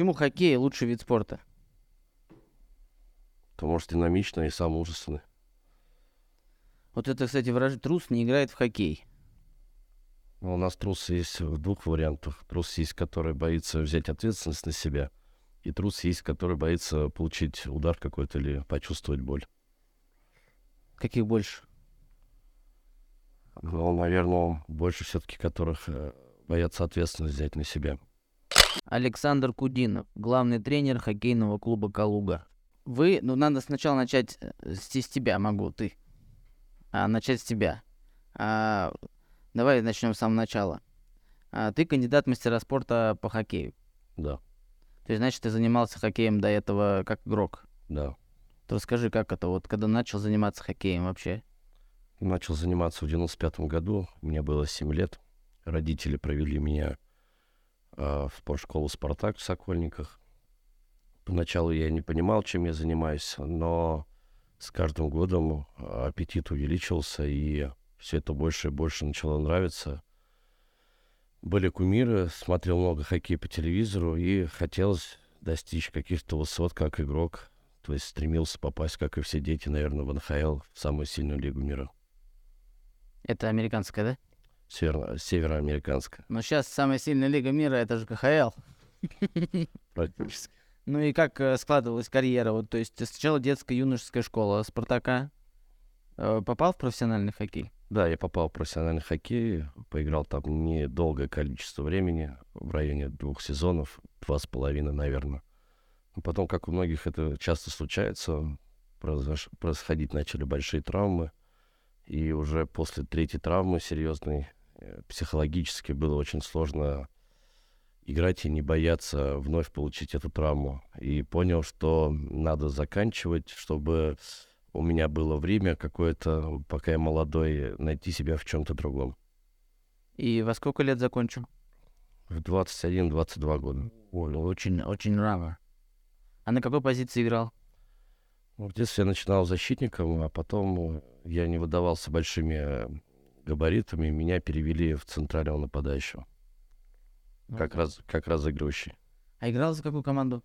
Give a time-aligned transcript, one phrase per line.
[0.00, 1.40] Почему хоккей лучший вид спорта?
[3.54, 5.20] Потому что динамично и самый ужасный.
[6.94, 9.04] Вот это, кстати, выражение трус не играет в хоккей.
[10.40, 12.42] Ну, у нас трус есть в двух вариантах.
[12.48, 15.10] Трус есть, который боится взять ответственность на себя,
[15.64, 19.44] и трус есть, который боится получить удар какой-то или почувствовать боль.
[20.94, 21.64] Каких больше?
[23.60, 26.14] Ну, наверное, больше все-таки которых э,
[26.48, 27.98] боятся ответственность взять на себя.
[28.84, 32.46] Александр Кудинов, главный тренер хоккейного клуба «Калуга».
[32.84, 35.94] Вы, ну, надо сначала начать э, с, с тебя, могу, ты.
[36.90, 37.82] А, начать с тебя.
[38.34, 38.92] А,
[39.54, 40.80] давай начнем с самого начала.
[41.52, 43.74] А, ты кандидат мастера спорта по хоккею.
[44.16, 44.36] Да,
[45.04, 47.66] То есть, значит, ты занимался хоккеем до этого как игрок.
[47.88, 48.16] да.
[48.66, 51.42] То расскажи, как это, вот когда начал заниматься хоккеем вообще?
[52.20, 55.18] Начал заниматься в 95 году, мне было 7 лет.
[55.64, 56.96] Родители провели меня
[57.96, 60.20] в спортшколу «Спартак» в Сокольниках.
[61.24, 64.06] Поначалу я не понимал, чем я занимаюсь, но
[64.58, 70.02] с каждым годом а, аппетит увеличился, и все это больше и больше начало нравиться.
[71.42, 77.50] Были кумиры, смотрел много хоккея по телевизору, и хотелось достичь каких-то высот как игрок.
[77.82, 81.60] То есть стремился попасть, как и все дети, наверное, в НХЛ, в самую сильную лигу
[81.60, 81.90] мира.
[83.22, 84.18] Это американская, да?
[84.70, 88.50] Северо- североамериканская, Но сейчас самая сильная лига мира это же КХЛ.
[89.94, 90.54] практически.
[90.86, 92.52] Ну и как э, складывалась карьера?
[92.52, 95.30] Вот, то есть сначала детская юношеская школа Спартака.
[96.16, 97.72] Э, попал в профессиональный хоккей?
[97.90, 103.98] Да, я попал в профессиональный хоккей, поиграл там недолгое количество времени, в районе двух сезонов,
[104.20, 105.42] два с половиной, наверное.
[106.14, 108.56] Но потом, как у многих это часто случается,
[109.00, 111.32] произош- происходить начали большие травмы,
[112.06, 114.48] и уже после третьей травмы серьезной
[115.08, 117.08] психологически было очень сложно
[118.04, 120.82] играть и не бояться вновь получить эту травму.
[120.98, 124.16] И понял, что надо заканчивать, чтобы
[124.72, 129.16] у меня было время какое-то, пока я молодой, найти себя в чем-то другом.
[130.16, 131.46] И во сколько лет закончил?
[132.28, 133.90] В 21-22 года.
[134.12, 135.58] Ой, очень, очень рано.
[136.44, 137.52] А на какой позиции играл?
[138.56, 142.88] Ну, В детстве я начинал защитником, а потом э, я не выдавался большими э,
[143.44, 146.26] габаритами, меня перевели в центрального нападающего,
[147.56, 148.94] как, раз, как разыгрывающий.
[149.38, 150.42] А играл за какую команду?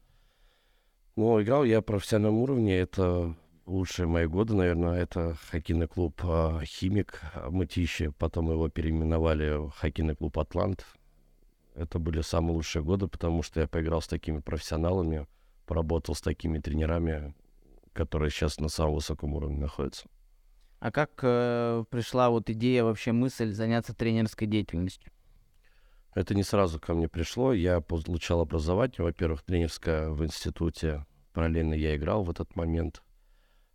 [1.16, 3.35] Ну, играл я в профессиональном уровне, это
[3.66, 9.72] лучшие мои годы, наверное, это хоккейный клуб а, «Химик» а, Мытищи, потом его переименовали в
[9.72, 10.85] хоккейный клуб «Атлант».
[11.73, 15.27] Это были самые лучшие годы, потому что я поиграл с такими профессионалами,
[15.66, 17.33] поработал с такими тренерами,
[17.94, 20.07] которые сейчас на самом высоком уровне находятся.
[20.85, 25.12] А как э, пришла вот идея, вообще мысль заняться тренерской деятельностью?
[26.13, 27.53] Это не сразу ко мне пришло.
[27.53, 31.07] Я получал образование, во-первых, тренерское в институте.
[31.34, 33.01] Параллельно я играл в этот момент.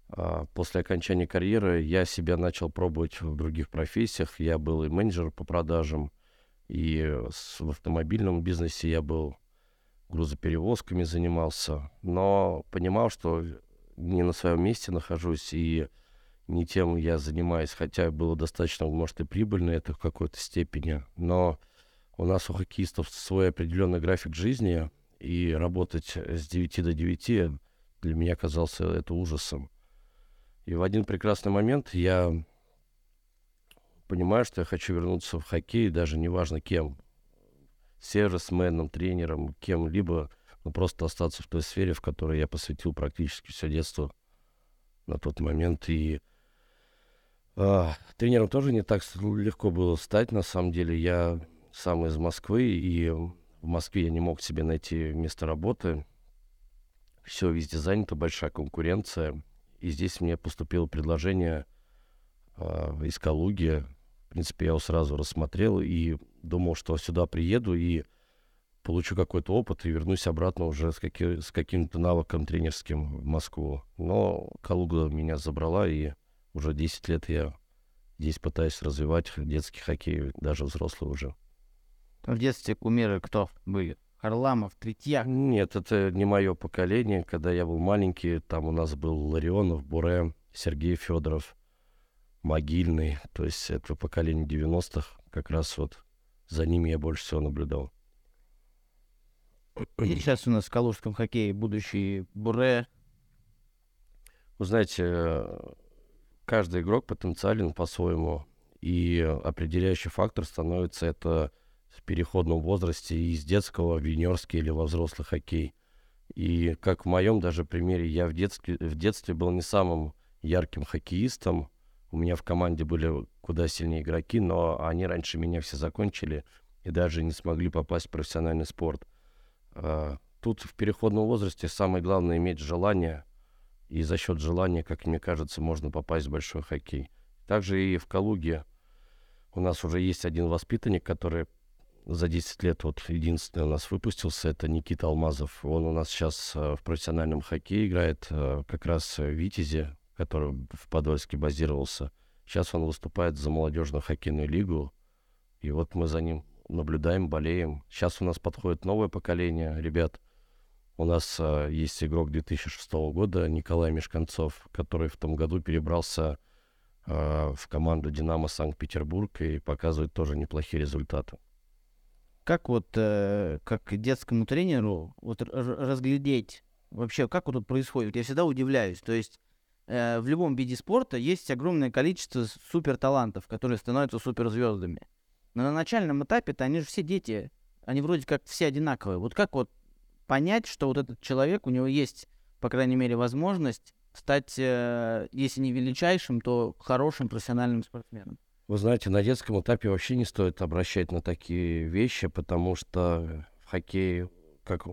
[0.09, 4.39] А После окончания карьеры я себя начал пробовать в других профессиях.
[4.39, 6.13] Я был и менеджер по продажам,
[6.69, 7.03] и
[7.59, 9.37] в автомобильном бизнесе я был
[10.11, 13.45] грузоперевозками занимался, но понимал, что
[13.97, 15.89] не на своем месте нахожусь и
[16.55, 21.59] не тем я занимаюсь, хотя было достаточно, может, и прибыльно это в какой-то степени, но
[22.17, 24.91] у нас у хоккеистов свой определенный график жизни,
[25.21, 27.61] и работать с 9 до 9
[28.03, 29.71] для меня казался это ужасом.
[30.65, 32.33] И в один прекрасный момент я
[34.09, 36.99] понимаю, что я хочу вернуться в хоккей, даже неважно кем,
[38.01, 40.31] сервисменом, тренером, кем-либо,
[40.65, 44.11] но просто остаться в той сфере, в которой я посвятил практически все детство
[45.07, 45.89] на тот момент.
[45.89, 46.21] И
[48.17, 50.99] тренером тоже не так легко было стать, на самом деле.
[50.99, 51.41] Я
[51.73, 56.07] сам из Москвы, и в Москве я не мог себе найти место работы.
[57.23, 59.43] Все везде занято, большая конкуренция.
[59.81, 61.67] И здесь мне поступило предложение
[62.57, 63.85] а, из Калуги.
[64.29, 68.05] В принципе, я его сразу рассмотрел и думал, что сюда приеду и
[68.83, 73.83] получу какой-то опыт и вернусь обратно уже с, каки- с каким-то навыком тренерским в Москву.
[73.99, 76.13] Но Калуга меня забрала, и
[76.53, 77.55] уже 10 лет я
[78.19, 81.35] здесь пытаюсь развивать детский хоккей, даже взрослый уже.
[82.23, 83.97] В детстве кумиры кто были?
[84.17, 85.27] Харламов, Третьяк.
[85.27, 87.25] Нет, это не мое поколение.
[87.25, 91.57] Когда я был маленький, там у нас был Ларионов, Буре, Сергей Федоров,
[92.43, 93.19] Могильный.
[93.33, 95.07] То есть это поколение 90-х.
[95.31, 96.05] Как раз вот
[96.49, 97.91] за ними я больше всего наблюдал.
[99.99, 102.87] И сейчас у нас в калужском хоккее будущий Буре.
[104.59, 105.73] Вы знаете, э,
[106.51, 108.45] каждый игрок потенциален по-своему.
[108.81, 111.53] И определяющий фактор становится это
[111.91, 115.77] в переходном возрасте из детского в юниорский или во взрослый хоккей.
[116.35, 120.13] И как в моем даже примере, я в детстве, в детстве был не самым
[120.43, 121.71] ярким хоккеистом.
[122.11, 126.43] У меня в команде были куда сильнее игроки, но они раньше меня все закончили
[126.83, 129.07] и даже не смогли попасть в профессиональный спорт.
[129.75, 133.25] А, тут в переходном возрасте самое главное иметь желание,
[133.91, 137.11] и за счет желания, как мне кажется, можно попасть в большой хоккей.
[137.47, 138.65] Также и в Калуге
[139.53, 141.47] у нас уже есть один воспитанник, который
[142.07, 145.65] за 10 лет вот единственный у нас выпустился, это Никита Алмазов.
[145.65, 150.67] Он у нас сейчас э, в профессиональном хоккее играет, э, как раз в Витязе, который
[150.73, 152.13] в Подольске базировался.
[152.47, 154.93] Сейчас он выступает за молодежную хоккейную лигу.
[155.61, 157.85] И вот мы за ним наблюдаем, болеем.
[157.89, 160.21] Сейчас у нас подходит новое поколение ребят.
[161.01, 166.39] У нас э, есть игрок 2006 года Николай Мешканцов, который в том году перебрался
[167.07, 171.39] э, в команду «Динамо Санкт-Петербург» и показывает тоже неплохие результаты.
[172.45, 178.15] Как вот, э, как детскому тренеру, вот разглядеть вообще, как вот тут происходит?
[178.15, 179.01] Я всегда удивляюсь.
[179.01, 179.41] То есть
[179.87, 185.01] э, в любом виде спорта есть огромное количество суперталантов, которые становятся суперзвездами.
[185.55, 187.51] Но на начальном этапе-то они же все дети,
[187.87, 189.17] они вроде как все одинаковые.
[189.17, 189.71] Вот как вот
[190.31, 192.29] понять, что вот этот человек, у него есть,
[192.61, 198.39] по крайней мере, возможность стать, э, если не величайшим, то хорошим профессиональным спортсменом?
[198.69, 203.71] Вы знаете, на детском этапе вообще не стоит обращать на такие вещи, потому что в
[203.71, 204.31] хоккее,
[204.63, 204.87] как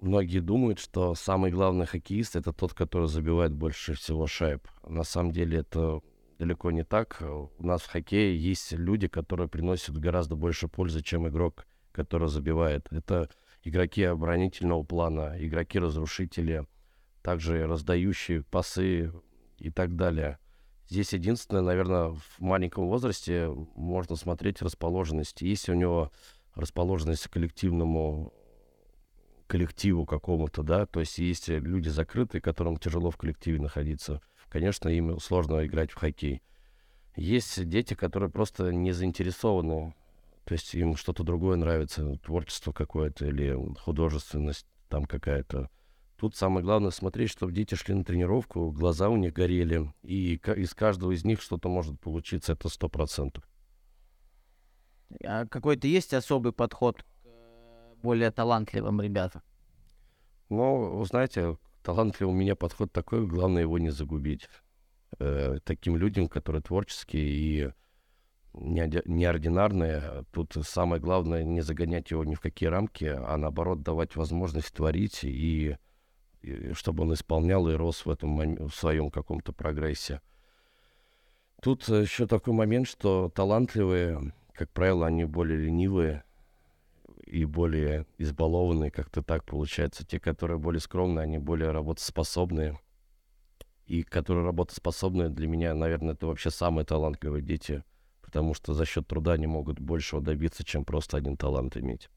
[0.00, 4.66] многие думают, что самый главный хоккеист это тот, который забивает больше всего шайб.
[4.88, 6.00] На самом деле это
[6.38, 7.20] далеко не так.
[7.20, 12.86] У нас в хоккее есть люди, которые приносят гораздо больше пользы, чем игрок, который забивает.
[12.90, 13.28] Это
[13.62, 16.66] игроки оборонительного плана, игроки-разрушители,
[17.22, 19.12] также раздающие пасы
[19.58, 20.38] и так далее.
[20.88, 25.40] Здесь единственное, наверное, в маленьком возрасте можно смотреть расположенность.
[25.42, 26.10] Если у него
[26.54, 28.32] расположенность к коллективному
[29.46, 35.18] коллективу какому-то, да, то есть есть люди закрытые, которым тяжело в коллективе находиться, конечно, им
[35.20, 36.42] сложно играть в хоккей.
[37.16, 39.94] Есть дети, которые просто не заинтересованы,
[40.50, 45.70] то есть им что-то другое нравится, творчество какое-то или художественность там какая-то.
[46.16, 50.74] Тут самое главное смотреть, чтобы дети шли на тренировку, глаза у них горели, и из
[50.74, 53.48] каждого из них что-то может получиться, это сто процентов.
[55.24, 59.42] А какой-то есть особый подход к более талантливым ребятам?
[60.48, 64.48] Ну, вы знаете, талантливый у меня подход такой, главное его не загубить.
[65.20, 67.72] Э, таким людям, которые творческие и
[68.54, 74.72] неординарные, тут самое главное не загонять его ни в какие рамки, а наоборот давать возможность
[74.72, 75.76] творить и
[76.72, 80.22] чтобы он исполнял и рос в этом в своем каком-то прогрессе.
[81.60, 86.24] Тут еще такой момент, что талантливые, как правило, они более ленивые
[87.26, 90.06] и более избалованные, как-то так получается.
[90.06, 92.80] Те, которые более скромные, они более работоспособные.
[93.84, 97.84] И которые работоспособные для меня, наверное, это вообще самые талантливые дети,
[98.30, 102.08] потому что за счет труда они могут большего добиться, чем просто один талант иметь.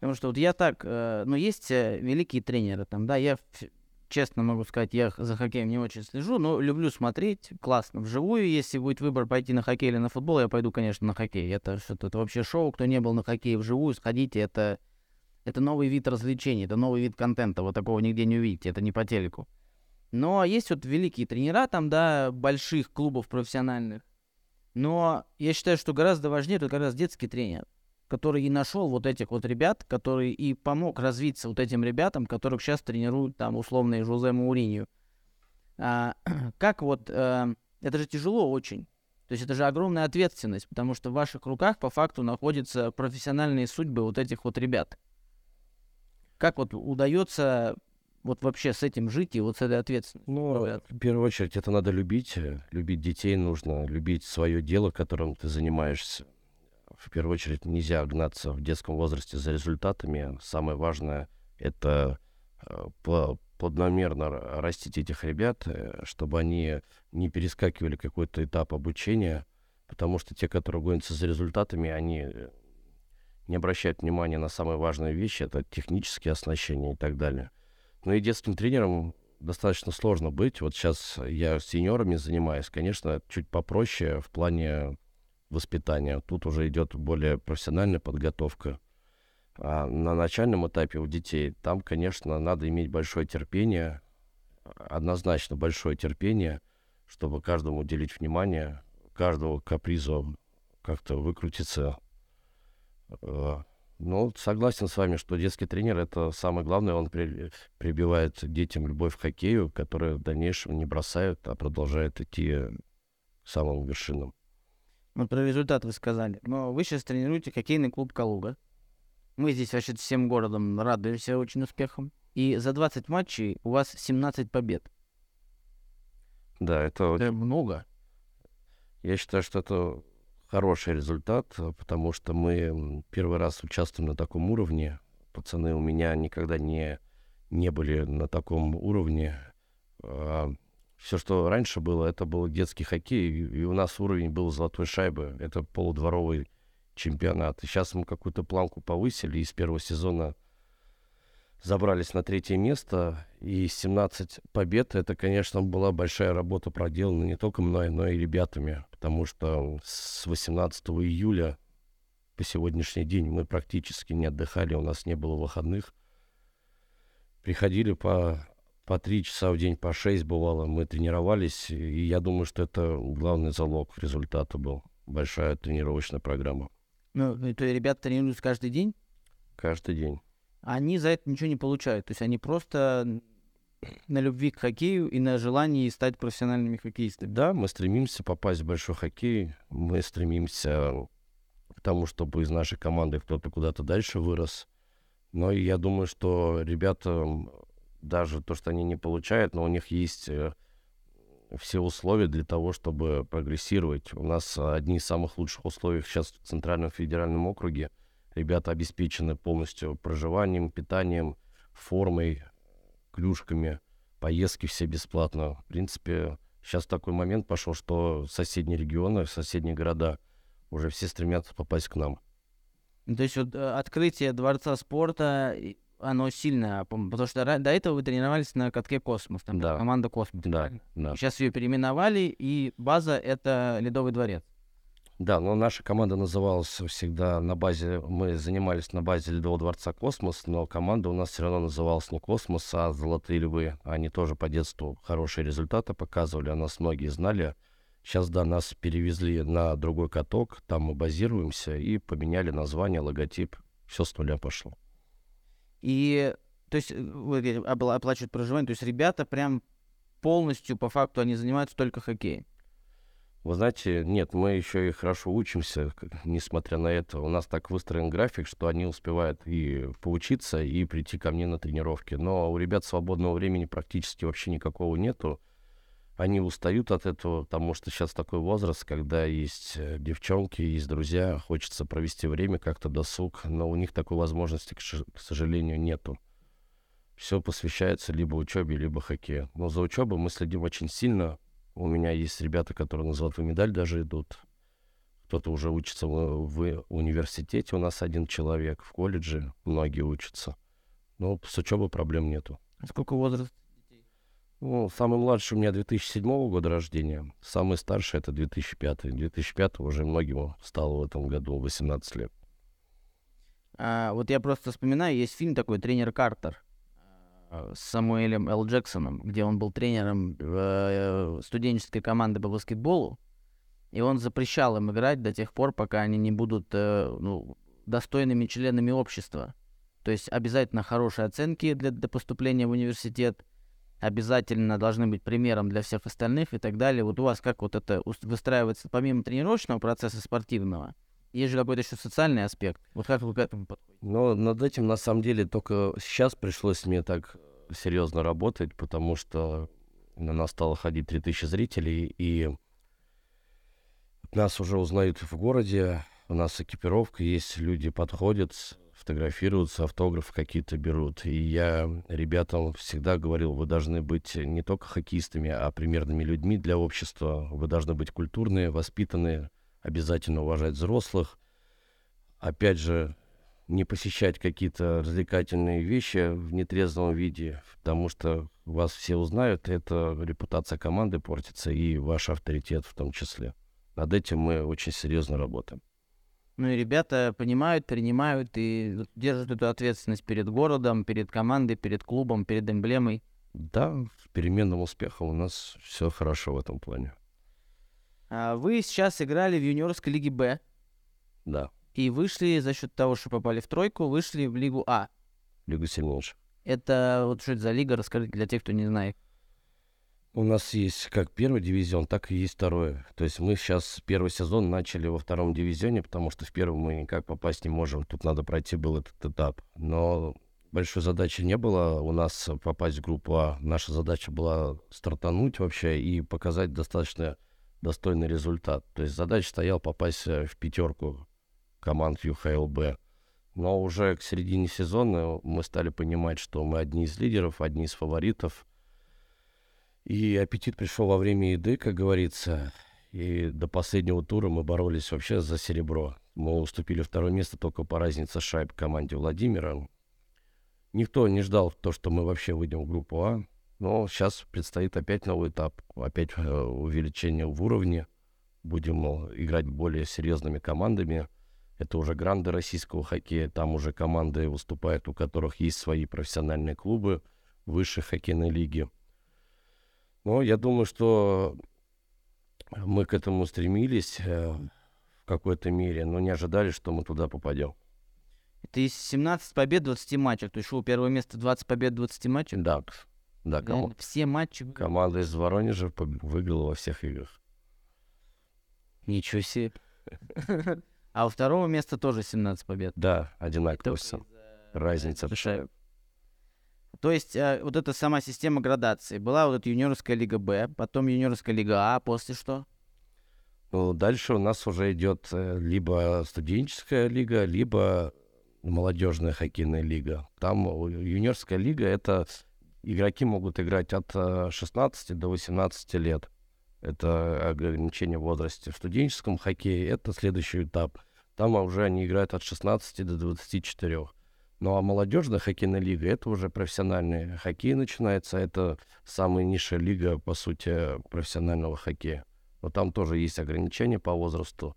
[0.00, 3.38] Потому что вот я так, э, ну, есть э, великие тренеры там, да, я
[4.08, 8.48] честно могу сказать, я за хоккеем не очень слежу, но люблю смотреть, классно, вживую.
[8.48, 11.48] Если будет выбор пойти на хоккей или на футбол, я пойду, конечно, на хоккей.
[11.52, 14.80] Это что-то, это вообще шоу, кто не был на хоккее вживую, сходите, это,
[15.44, 18.90] это новый вид развлечений, это новый вид контента, вот такого нигде не увидите, это не
[18.90, 19.46] по телеку.
[20.10, 24.02] Но есть вот великие тренера там, да, больших клубов профессиональных.
[24.78, 27.66] Но я считаю, что гораздо важнее это как раз детский тренер
[28.06, 32.62] который и нашел вот этих вот ребят, который и помог развиться вот этим ребятам, которых
[32.62, 34.86] сейчас тренируют там условные Жузе Мауринью.
[35.76, 36.14] А,
[36.58, 38.86] как вот, а, это же тяжело очень.
[39.26, 43.66] То есть это же огромная ответственность, потому что в ваших руках по факту находятся профессиональные
[43.66, 44.98] судьбы вот этих вот ребят.
[46.38, 47.76] Как вот удается
[48.28, 50.32] вот вообще с этим жить и вот с этой ответственностью?
[50.32, 52.38] Ну, в первую очередь, это надо любить.
[52.70, 56.24] Любить детей нужно, любить свое дело, которым ты занимаешься
[56.98, 60.36] в первую очередь нельзя гнаться в детском возрасте за результатами.
[60.42, 62.18] Самое важное— это
[62.66, 62.86] э,
[63.56, 64.28] планомерно
[64.60, 66.80] растить этих ребят, э, чтобы они
[67.12, 69.46] не перескакивали какой-то этап обучения,
[69.86, 72.48] потому что те, которые гонятся за результатами, они э,
[73.46, 77.50] не обращают внимания на самые важные вещи, это технические оснащения и так далее.
[78.04, 80.60] Но и детским тренером достаточно сложно быть.
[80.60, 84.96] Вот сейчас я с сеньорами занимаюсь, конечно, чуть попроще в плане
[85.50, 86.20] воспитания.
[86.26, 88.78] Тут уже идет более профессиональная подготовка.
[89.56, 94.00] А на начальном этапе у детей там, конечно, надо иметь большое терпение,
[94.64, 96.60] однозначно большое терпение,
[97.06, 98.82] чтобы каждому уделить внимание,
[99.14, 100.36] каждого капризу
[100.82, 101.98] как-то выкрутиться.
[103.98, 106.94] Ну, согласен с вами, что детский тренер это самое главное.
[106.94, 112.52] Он при- прибивает детям любовь к хоккею, которая в дальнейшем не бросают, а продолжает идти
[112.52, 114.32] к самым вершинам.
[115.14, 116.38] Вот про результат вы сказали.
[116.42, 118.56] Но вы сейчас тренируете хоккейный клуб «Калуга».
[119.36, 122.12] Мы здесь вообще всем городом радуемся очень успехам.
[122.34, 124.88] И за 20 матчей у вас 17 побед.
[126.60, 127.84] Да, это Это много.
[129.02, 130.02] Я считаю, что это
[130.48, 134.98] хороший результат, э, потому что мы первый раз участвуем на таком уровне.
[135.32, 136.98] Пацаны у меня никогда не,
[137.50, 139.38] не были на таком уровне.
[140.96, 145.36] Все, что раньше было, это был детский хоккей, и у нас уровень был золотой шайбы.
[145.38, 146.48] Это полудворовый
[146.94, 147.62] чемпионат.
[147.62, 150.34] И сейчас мы какую-то планку повысили, и с первого сезона
[151.62, 157.62] забрались на третье место, и 17 побед, это, конечно, была большая работа проделана не только
[157.62, 161.56] мной, но и ребятами, потому что с 18 июля
[162.34, 165.94] по сегодняшний день мы практически не отдыхали, у нас не было выходных.
[167.42, 168.44] Приходили по,
[168.84, 172.96] по 3 часа в день, по 6 бывало, мы тренировались, и я думаю, что это
[172.98, 174.82] главный залог результата был.
[175.06, 176.68] Большая тренировочная программа.
[177.14, 178.94] Ну, то есть ребята тренируются каждый день,
[179.54, 180.20] Каждый день.
[180.60, 182.06] они за это ничего не получают.
[182.06, 183.20] То есть они просто
[184.08, 187.30] на любви к хоккею и на желании стать профессиональными хоккеистами.
[187.30, 189.54] Да, мы стремимся попасть в большой хоккей.
[189.70, 191.08] Мы стремимся
[191.74, 194.66] к тому, чтобы из нашей команды кто-то куда-то дальше вырос.
[195.32, 197.24] Но я думаю, что ребята,
[198.02, 200.54] даже то, что они не получают, но у них есть э,
[201.56, 204.12] все условия для того, чтобы прогрессировать.
[204.14, 207.90] У нас одни из самых лучших условий сейчас в Центральном федеральном округе.
[208.34, 211.36] Ребята обеспечены полностью проживанием, питанием,
[211.72, 212.42] формой,
[213.12, 213.80] клюшками,
[214.20, 215.54] поездки все бесплатно.
[215.54, 220.18] В принципе, сейчас такой момент пошел, что соседние регионы, соседние города
[220.70, 222.18] уже все стремятся попасть к нам.
[223.06, 225.56] То есть вот э, открытие дворца спорта,
[225.98, 229.76] оно сильно, пом- потому что до этого вы тренировались на катке «Космос», там Да.
[229.78, 230.42] команда «Космос».
[230.44, 231.16] Да, да.
[231.16, 234.42] Сейчас ее переименовали, и база— это Ледовый дворец.
[235.18, 240.46] Да, но наша команда называлась всегда на базе, мы занимались на базе Ледового дворца «Космос»,
[240.46, 243.76] но команда у нас все равно называлась не «Космос», а «Золотые львы».
[243.82, 247.56] Они тоже по детству хорошие результаты показывали, о нас многие знали.
[248.04, 253.56] Сейчас, да, нас перевезли на другой каток, там мы базируемся и поменяли название, логотип.
[253.86, 254.78] Все с нуля пошло.
[255.82, 256.32] И,
[256.70, 259.64] то есть, вы говорите, оплачивают проживание, то есть ребята прям
[260.20, 262.46] полностью, по факту, они занимаются только хоккеем.
[263.48, 265.94] Вы знаете, нет, мы еще и хорошо учимся,
[266.26, 267.18] несмотря на это.
[267.18, 271.58] У нас так выстроен график, что они успевают и поучиться, и прийти ко мне на
[271.58, 272.14] тренировки.
[272.14, 275.40] Но у ребят свободного времени практически вообще никакого нету.
[276.18, 281.38] Они устают от этого, потому что сейчас такой возраст, когда есть э, девчонки, есть друзья,
[281.38, 286.18] хочется провести время как-то досуг, но у них такой возможности, к сожалению, нету.
[287.16, 289.48] Все посвящается либо учебе, либо хоккею.
[289.54, 291.38] Но за учебой мы следим очень сильно,
[291.78, 294.40] у меня есть ребята, которые на золотую медаль даже идут.
[295.26, 300.56] Кто-то уже учится в, в университете, у нас один человек, в колледже многие учатся.
[301.18, 302.58] Но с учебой проблем нету.
[302.78, 303.54] А Сколько возраст?
[304.60, 309.14] Ну, самый младший у меня 2007 года рождения, самый старший это 2005.
[309.14, 312.32] 2005 уже многим стало в этом году 18 лет.
[313.76, 316.60] А, вот я просто вспоминаю, есть фильм такой «Тренер Картер»
[317.50, 318.66] с Самуэлем Л.
[318.66, 323.18] Джексоном, где он был тренером э, студенческой команды по баскетболу,
[323.90, 328.46] и он запрещал им играть до тех пор, пока они не будут э, ну, достойными
[328.46, 329.54] членами общества.
[330.02, 333.44] То есть обязательно хорошие оценки для, для поступления в университет,
[334.00, 337.02] обязательно должны быть примером для всех остальных и так далее.
[337.02, 340.94] Вот у вас как вот это выстраивается помимо тренировочного процесса спортивного,
[341.32, 342.80] есть же какой-то еще социальный аспект.
[342.94, 343.87] Вот как вы к этому подходите?
[344.00, 347.36] Но над этим, на самом деле, только сейчас пришлось мне так
[347.72, 349.68] серьезно работать, потому что
[350.16, 352.56] на нас стало ходить 3000 зрителей, и
[354.32, 358.52] нас уже узнают в городе, у нас экипировка есть, люди подходят,
[358.92, 361.24] фотографируются, автографы какие-то берут.
[361.24, 366.76] И я ребятам всегда говорил, вы должны быть не только хоккеистами, а примерными людьми для
[366.76, 367.48] общества.
[367.50, 369.50] Вы должны быть культурные, воспитанные,
[369.80, 371.38] обязательно уважать взрослых.
[372.38, 373.16] Опять же,
[373.68, 380.78] не посещать какие-то развлекательные вещи в нетрезвом виде, потому что вас все узнают, это репутация
[380.78, 383.54] команды портится и ваш авторитет в том числе.
[383.94, 385.82] Над этим мы очень серьезно работаем.
[386.56, 392.44] Ну и ребята понимают, принимают и держат эту ответственность перед городом, перед командой, перед клубом,
[392.44, 393.22] перед эмблемой.
[393.52, 393.94] Да,
[394.24, 397.14] с переменным успехом у нас все хорошо в этом плане.
[398.28, 400.60] А вы сейчас играли в юниорской лиге Б.
[401.44, 401.70] Да.
[401.98, 405.08] И вышли за счет того, что попали в тройку, вышли в Лигу А.
[405.66, 406.36] Лигу сильнейших.
[406.62, 407.96] Это вот что это за лига?
[407.96, 409.16] Расскажите для тех, кто не знает.
[410.32, 412.98] У нас есть как первый дивизион, так и есть второй.
[413.16, 417.00] То есть мы сейчас первый сезон начали во втором дивизионе, потому что в первом мы
[417.00, 418.04] никак попасть не можем.
[418.04, 419.60] Тут надо пройти был этот этап.
[419.74, 420.36] Но
[420.70, 423.58] большой задачи не было у нас попасть в группу А.
[423.58, 427.36] Наша задача была стартануть вообще и показать достаточно
[427.82, 428.84] достойный результат.
[428.94, 431.26] То есть задача стояла попасть э, в пятерку
[431.80, 432.98] команд ЮХЛБ.
[433.54, 437.92] Но уже к середине сезона мы стали понимать, что мы одни из лидеров, одни из
[437.92, 438.66] фаворитов.
[440.04, 442.72] И аппетит пришел во время еды, как говорится.
[443.10, 446.16] И до последнего тура мы боролись вообще за серебро.
[446.34, 449.88] Мы уступили второе место только по разнице шайб команде Владимира.
[450.92, 453.42] Никто не ждал то, что мы вообще выйдем в группу А.
[453.78, 458.06] Но сейчас предстоит опять новый этап, опять э, увеличение в уровне.
[458.62, 461.28] Будем э, играть более серьезными командами.
[461.78, 463.48] Это уже гранды российского хоккея.
[463.48, 467.22] Там уже команды выступают, у которых есть свои профессиональные клубы
[467.66, 468.88] высшей хоккейной лиги.
[470.24, 471.56] Но я думаю, что
[472.76, 477.74] мы к этому стремились э, в какой-то мере, но не ожидали, что мы туда попадем.
[478.62, 480.50] Это из 17 побед 20 матчах.
[480.50, 482.60] То есть у первого места 20 побед 20 матчах?
[482.60, 482.82] Да,
[483.44, 483.94] да, ком...
[483.98, 484.70] все матчи.
[484.72, 487.40] Команда из Воронежа выиграла во всех играх.
[489.06, 489.72] Ничего себе.
[491.18, 492.92] А у второго места тоже 17 побед.
[492.94, 493.96] Да, одинаково.
[494.72, 495.26] Разница.
[495.26, 495.66] Большая.
[497.00, 499.18] То есть э, вот эта сама система градации.
[499.18, 502.66] Была вот эта юниорская лига Б, потом юниорская лига А, после что?
[503.72, 508.14] Ну, дальше у нас уже идет э, либо студенческая лига, либо
[508.62, 510.28] молодежная хоккейная лига.
[510.38, 512.28] Там юниорская лига это
[512.84, 514.12] игроки могут играть от
[514.54, 516.30] 16 э, до 18 лет.
[516.80, 518.70] Это ограничение в возрасте.
[518.70, 520.96] В студенческом хоккее это следующий этап.
[521.38, 524.08] Там уже они играют от 16 до 24.
[524.58, 528.38] Ну а молодежная хоккейная лига это уже профессиональный хоккей начинается.
[528.38, 532.24] Это самая низшая лига, по сути, профессионального хоккея.
[532.60, 534.76] Но там тоже есть ограничения по возрасту.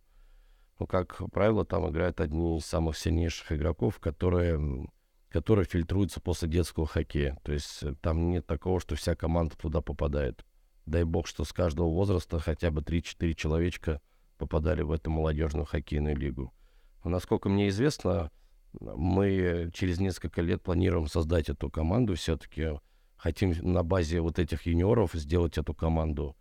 [0.77, 4.87] Но, как правило, там играют одни из самых сильнейших игроков, которые,
[5.29, 7.39] которые фильтруются после детского хоккея.
[7.41, 10.45] То есть э, там нет такого, что вся команда туда попадает.
[10.85, 13.99] Дай бог, что с каждого возраста хотя бы 3-4 человечка
[14.41, 16.51] попадали в эту молодежную хоккейную лигу.
[17.03, 18.31] Насколько мне известно,
[18.73, 22.79] мы через несколько лет планируем создать эту команду все-таки.
[23.17, 26.35] Хотим на базе вот этих юниоров сделать эту команду.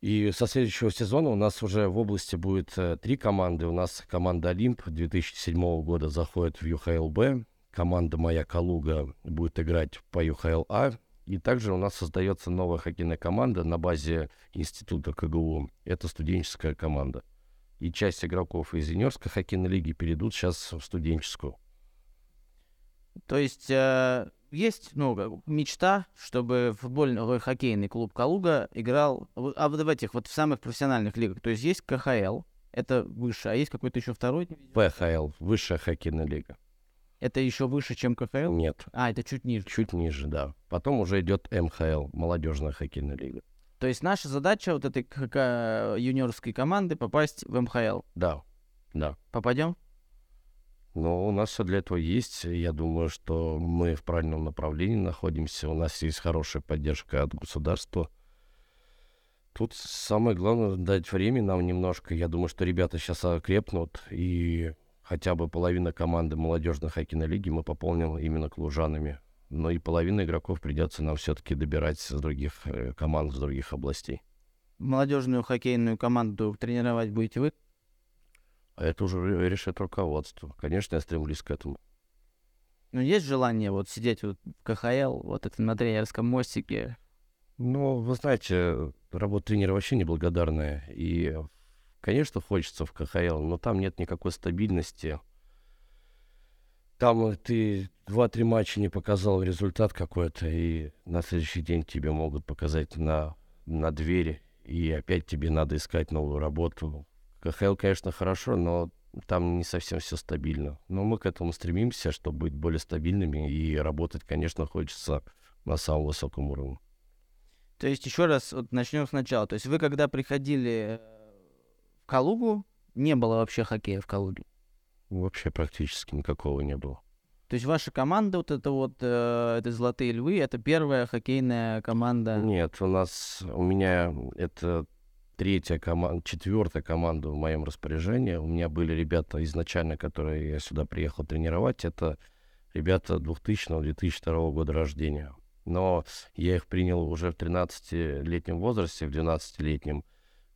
[0.00, 3.66] И со следующего сезона у нас уже в области будет э, три команды.
[3.66, 7.44] У нас команда «Олимп» 2007 года заходит в ЮХЛБ.
[7.72, 10.96] Команда «Моя Калуга» будет играть по ЮХЛА.
[11.28, 15.70] И также у нас создается новая хоккейная команда на базе института КГУ.
[15.84, 17.22] Это студенческая команда
[17.80, 21.56] и часть игроков из юниорской хоккейной лиги перейдут сейчас в студенческую.
[23.26, 29.88] То есть э, есть ну, мечта, чтобы футбольный хоккейный клуб Калуга играл, а вот в
[29.88, 31.40] этих вот в самых профессиональных лигах.
[31.40, 34.46] То есть есть КХЛ, это выше, а есть какой-то еще второй?
[34.72, 36.56] ПХЛ, высшая хоккейная лига.
[37.20, 38.52] Это еще выше, чем КХЛ?
[38.52, 38.84] Нет.
[38.92, 39.64] А, это чуть ниже.
[39.66, 40.54] Чуть ниже, да.
[40.68, 43.40] Потом уже идет МХЛ, молодежная хоккейная лига.
[43.78, 45.02] То есть наша задача вот этой
[46.00, 48.02] юниорской команды попасть в МХЛ.
[48.14, 48.42] Да,
[48.92, 49.16] да.
[49.32, 49.76] Попадем?
[50.94, 52.44] Ну, у нас все для этого есть.
[52.44, 55.68] Я думаю, что мы в правильном направлении находимся.
[55.68, 58.10] У нас есть хорошая поддержка от государства.
[59.52, 62.14] Тут самое главное дать время нам немножко.
[62.14, 64.72] Я думаю, что ребята сейчас окрепнут, и
[65.08, 69.18] хотя бы половина команды молодежной хоккейной лиги мы пополним именно клужанами
[69.50, 74.22] но и половина игроков придется нам все-таки добирать с других э, команд, с других областей.
[74.78, 77.52] Молодежную хоккейную команду тренировать будете вы?
[78.76, 79.18] А это уже
[79.48, 80.54] решит руководство.
[80.58, 81.78] Конечно, я стремлюсь к этому.
[82.92, 86.96] Ну, есть желание вот сидеть вот в КХЛ, вот это на тренерском мостике?
[87.58, 90.88] Ну, вы знаете, работа тренера вообще неблагодарная.
[90.94, 91.36] И,
[92.00, 95.20] конечно, хочется в КХЛ, но там нет никакой стабильности.
[96.98, 102.96] Там ты два-три матча не показал результат какой-то, и на следующий день тебе могут показать
[102.96, 107.06] на, на двери, и опять тебе надо искать новую работу.
[107.40, 108.90] КХЛ, конечно, хорошо, но
[109.26, 110.78] там не совсем все стабильно.
[110.88, 115.22] Но мы к этому стремимся, чтобы быть более стабильными, и работать, конечно, хочется
[115.64, 116.78] на самом высоком уровне.
[117.78, 119.46] То есть, еще раз, вот начнем сначала.
[119.46, 121.17] То есть, вы когда приходили в
[122.08, 124.42] Калугу, не было вообще хоккея в Калуге?
[125.10, 127.00] Вообще практически никакого не было.
[127.48, 132.38] То есть ваша команда, вот это вот, э, это «Золотые львы», это первая хоккейная команда?
[132.38, 134.86] Нет, у нас, у меня это
[135.36, 138.36] третья команда, четвертая команда в моем распоряжении.
[138.36, 141.84] У меня были ребята изначально, которые я сюда приехал тренировать.
[141.84, 142.18] Это
[142.72, 145.34] ребята 2000-2002 года рождения.
[145.66, 150.04] Но я их принял уже в 13-летнем возрасте, в 12-летнем.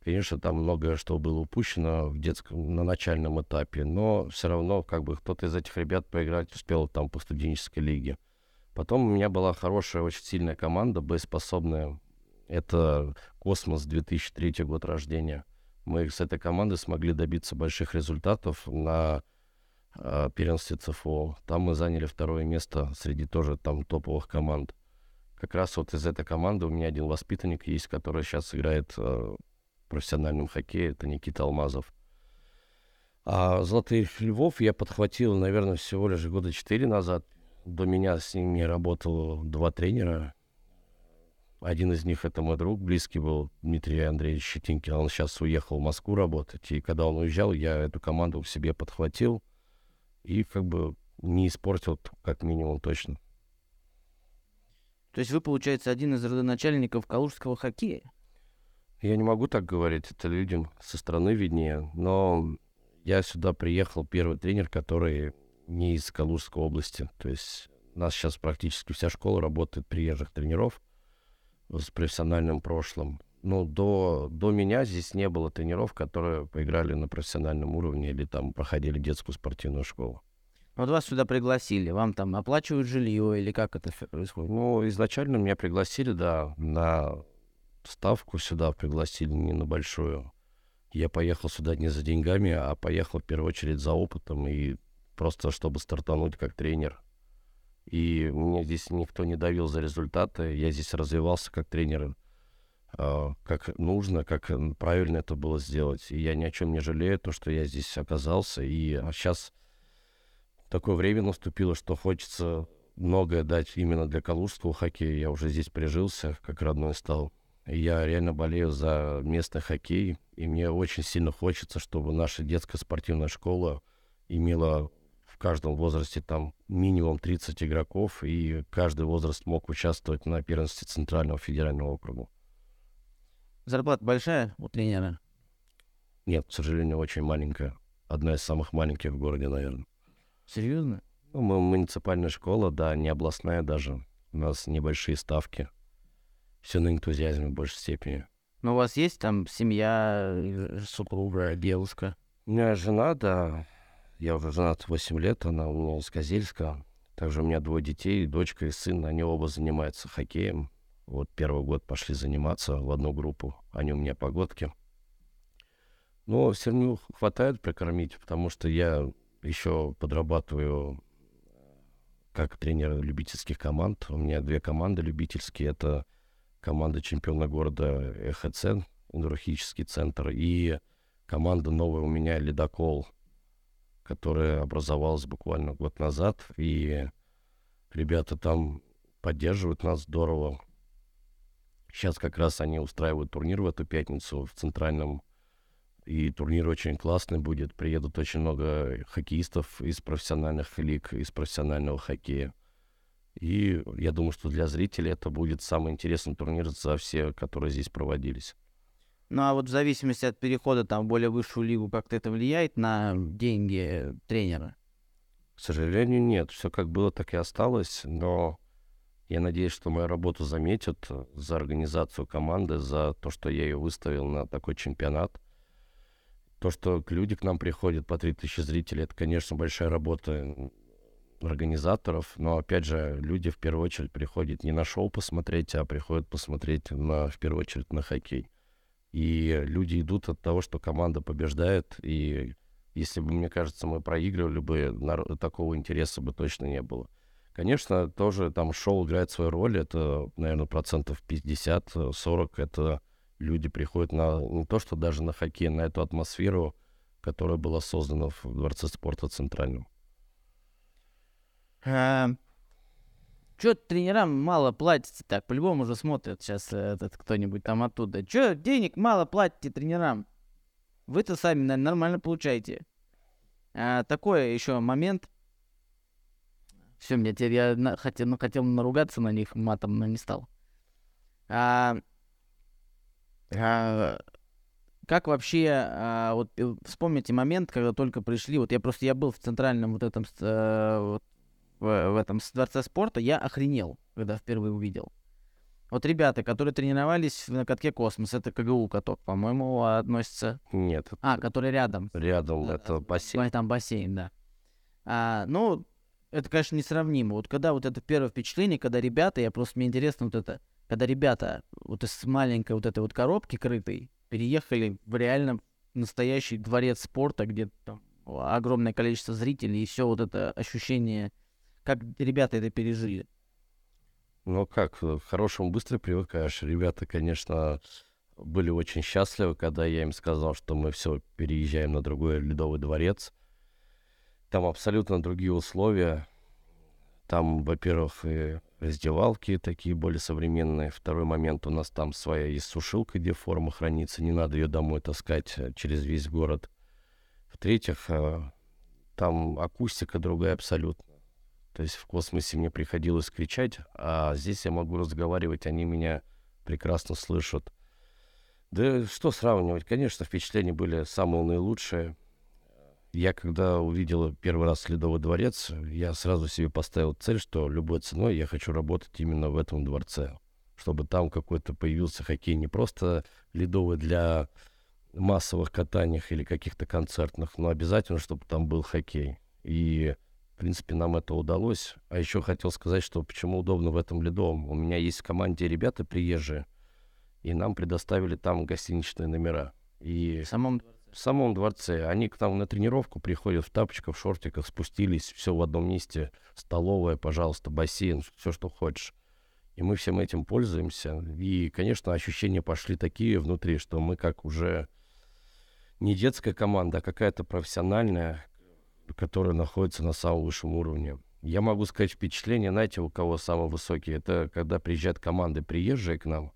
[0.03, 5.03] Конечно, там многое что было упущено в детском, на начальном этапе, но все равно как
[5.03, 8.17] бы кто-то из этих ребят поиграть успел там по студенческой лиге.
[8.73, 11.99] Потом у меня была хорошая, очень сильная команда, боеспособная.
[12.49, 15.45] Это «Космос» 2003 год рождения.
[15.85, 19.23] Мы с этой командой смогли добиться больших результатов на
[19.95, 21.37] э, первенстве ЦФО.
[21.45, 24.75] Там мы заняли второе место среди тоже там топовых команд.
[25.35, 29.35] Как раз вот из этой команды у меня один воспитанник есть, который сейчас играет э,
[29.93, 31.93] профессиональном хоккее, это Никита Алмазов.
[33.25, 37.25] А «Золотых львов» я подхватил, наверное, всего лишь года четыре назад.
[37.65, 40.33] До меня с ними работало два тренера.
[41.61, 44.93] Один из них— это мой друг, близкий был, Дмитрий Андреевич Щетинкин.
[44.93, 46.69] Он сейчас уехал в Москву работать.
[46.71, 49.41] И когда он уезжал, я эту команду в себе подхватил
[50.23, 53.17] и как бы не испортил, как минимум, точно.
[55.13, 58.01] То есть вы, получается, один из родоначальников калужского хоккея?
[59.03, 62.55] Я не могу так говорить, это людям со стороны виднее, но
[63.03, 65.33] я сюда приехал первый тренер, который
[65.67, 67.09] не из Калужской области.
[67.17, 70.81] То есть у нас сейчас практически вся школа работает приезжих тренеров
[71.69, 73.19] с профессиональным прошлым.
[73.41, 78.53] Но до, до меня здесь не было тренеров, которые поиграли на профессиональном уровне или там
[78.53, 80.21] проходили детскую спортивную школу.
[80.77, 84.49] Вот вас сюда пригласили, вам там оплачивают жилье или как это происходит?
[84.49, 87.17] Ну, изначально меня пригласили, да, на
[87.87, 90.31] ставку сюда пригласили не на большую.
[90.91, 94.75] Я поехал сюда не за деньгами, а поехал в первую очередь за опытом и
[95.15, 97.01] просто чтобы стартануть как тренер.
[97.85, 100.55] И мне здесь никто не давил за результаты.
[100.55, 102.15] Я здесь развивался как тренер,
[102.97, 106.11] э, как нужно, как правильно это было сделать.
[106.11, 108.61] И я ни о чем не жалею, то, что я здесь оказался.
[108.61, 109.51] И сейчас
[110.69, 115.17] такое время наступило, что хочется многое дать именно для калужского хоккея.
[115.17, 117.33] Я уже здесь прижился, как родной стал.
[117.65, 123.29] Я реально болею за местный хоккей, и мне очень сильно хочется, чтобы наша детская спортивная
[123.29, 123.81] школа
[124.27, 124.91] имела
[125.23, 131.39] в каждом возрасте там минимум 30 игроков, и каждый возраст мог участвовать на первенстве Центрального
[131.39, 132.27] федерального округа.
[133.65, 135.19] Зарплата большая у тренера?
[136.25, 137.77] Нет, к сожалению, очень маленькая.
[138.07, 139.85] Одна из самых маленьких в городе, наверное.
[140.45, 141.01] Серьезно?
[141.31, 144.05] Ну, мы муниципальная школа, да, не областная даже.
[144.33, 145.69] У нас небольшие ставки
[146.63, 148.25] все на энтузиазме в большей степени.
[148.63, 150.35] Но у вас есть там семья,
[150.87, 152.15] супруга, девушка?
[152.45, 153.67] У меня жена, да.
[154.17, 156.83] Я уже женат 8 лет, она у меня из Козельска.
[157.15, 159.05] Также у меня двое детей, дочка и сын.
[159.05, 160.71] Они оба занимаются хоккеем.
[161.05, 163.53] Вот первый год пошли заниматься в одну группу.
[163.71, 164.71] Они у меня погодки.
[166.25, 171.03] Но все равно хватает прокормить, потому что я еще подрабатываю
[172.31, 174.05] как тренер любительских команд.
[174.09, 175.69] У меня две команды любительские.
[175.69, 176.05] Это
[176.63, 180.79] команда чемпиона города ЭХЦ, энергетический центр, и
[181.25, 183.05] команда новая у меня «Ледокол»,
[184.01, 187.05] которая образовалась буквально год назад, и
[187.91, 188.81] ребята там
[189.21, 190.59] поддерживают нас здорово.
[191.91, 195.21] Сейчас как раз они устраивают турнир в эту пятницу в Центральном,
[196.05, 197.75] и турнир очень классный будет.
[197.75, 202.53] Приедут очень много хоккеистов из профессиональных лиг, из профессионального хоккея.
[203.39, 207.89] И я думаю, что для зрителей это будет самый интересный турнир за все, которые здесь
[207.89, 208.55] проводились.
[209.29, 212.77] Ну а вот в зависимости от перехода там в более высшую лигу, как-то это влияет
[212.77, 214.75] на деньги тренера?
[215.55, 216.51] К сожалению, нет.
[216.51, 218.01] Все как было, так и осталось.
[218.03, 218.59] Но
[219.29, 224.25] я надеюсь, что мою работу заметят за организацию команды, за то, что я ее выставил
[224.25, 225.41] на такой чемпионат.
[226.59, 230.71] То, что люди к нам приходят по 3000 зрителей, это, конечно, большая работа
[231.45, 236.27] организаторов, но опять же люди в первую очередь приходят не на шоу посмотреть, а приходят
[236.27, 238.49] посмотреть на, в первую очередь на хоккей.
[239.11, 242.55] И люди идут от того, что команда побеждает, и
[242.95, 247.07] если бы, мне кажется, мы проигрывали бы, такого интереса бы точно не было.
[247.53, 253.01] Конечно, тоже там шоу играет свою роль, это, наверное, процентов 50-40, это
[253.37, 256.75] люди приходят на не то, что даже на хоккей, на эту атмосферу,
[257.21, 259.87] которая была создана в Дворце спорта Центральном.
[261.85, 262.29] А,
[263.57, 265.45] Че тренерам мало платите так?
[265.45, 268.25] По-любому уже смотрят сейчас э, этот кто-нибудь там оттуда.
[268.25, 270.25] Че денег мало платите тренерам?
[271.07, 272.85] Вы-то сами, наверное, нормально получаете.
[273.73, 275.29] А, такой еще момент.
[276.97, 280.47] Все, мне теперь я на, хотел, ну, хотел наругаться на них матом, но не стал.
[281.47, 281.97] А,
[283.55, 284.19] а,
[285.07, 289.31] как вообще, а, вот э, вспомните момент, когда только пришли, вот я просто, я был
[289.31, 291.23] в центральном вот этом, э, вот,
[291.83, 295.11] в, в этом дворце спорта, я охренел, когда впервые увидел.
[295.89, 300.59] Вот ребята, которые тренировались на катке «Космос», это КГУ каток, по-моему, относится.
[300.71, 301.09] Нет.
[301.21, 302.09] А, который рядом.
[302.13, 303.51] Рядом, это бассейн.
[303.51, 304.31] Там бассейн, да.
[305.05, 305.85] А, ну,
[306.31, 307.33] это, конечно, несравнимо.
[307.33, 311.05] Вот когда вот это первое впечатление, когда ребята, я просто, мне интересно вот это, когда
[311.05, 315.59] ребята вот из маленькой вот этой вот коробки крытой переехали в реально
[315.93, 321.31] настоящий дворец спорта, где там огромное количество зрителей и все вот это ощущение,
[321.83, 323.27] как ребята это пережили.
[324.45, 326.61] Ну как, к хорошему быстро привыкаешь.
[326.63, 327.79] Ребята, конечно,
[328.37, 333.33] были очень счастливы, когда я им сказал, что мы все переезжаем на другой ледовый дворец.
[334.49, 336.27] Там абсолютно другие условия.
[337.27, 340.91] Там, во-первых, и раздевалки такие более современные.
[340.91, 344.21] Второй момент, у нас там своя есть сушилка, где форма хранится.
[344.21, 346.69] Не надо ее домой таскать э, через весь город.
[347.47, 348.51] В-третьих, э,
[349.15, 351.12] там акустика другая абсолютно.
[351.73, 356.21] То есть в космосе мне приходилось кричать, а здесь я могу разговаривать, они меня
[356.63, 357.73] прекрасно слышат.
[358.71, 359.83] Да что сравнивать?
[359.83, 362.15] Конечно, впечатления были самые наилучшие.
[363.11, 368.35] Я когда увидел первый раз Ледовый дворец, я сразу себе поставил цель, что любой ценой
[368.35, 370.37] я хочу работать именно в этом дворце.
[370.75, 374.47] Чтобы там какой-то появился хоккей не просто ледовый для
[375.13, 379.37] массовых катаниях или каких-то концертных, но обязательно, чтобы там был хоккей.
[379.63, 380.15] И
[380.53, 381.95] в принципе, нам это удалось.
[382.09, 384.69] А еще хотел сказать, что почему удобно в этом ледовом.
[384.69, 386.67] У меня есть в команде ребята приезжие,
[387.41, 389.73] и нам предоставили там гостиничные номера.
[389.99, 390.99] И в самом дворце?
[391.11, 392.07] В самом дворце.
[392.07, 396.31] Они к нам на тренировку приходят в тапочках, в шортиках, спустились, все в одном месте.
[396.55, 399.13] Столовая, пожалуйста, бассейн, все, что хочешь.
[399.75, 401.17] И мы всем этим пользуемся.
[401.37, 404.87] И, конечно, ощущения пошли такие внутри, что мы как уже
[405.99, 408.45] не детская команда, а какая-то профессиональная,
[409.15, 411.17] которые находятся на самом высшем уровне.
[411.41, 416.25] Я могу сказать впечатление, знаете, у кого самые высокие, это когда приезжают команды приезжие к
[416.25, 416.53] нам,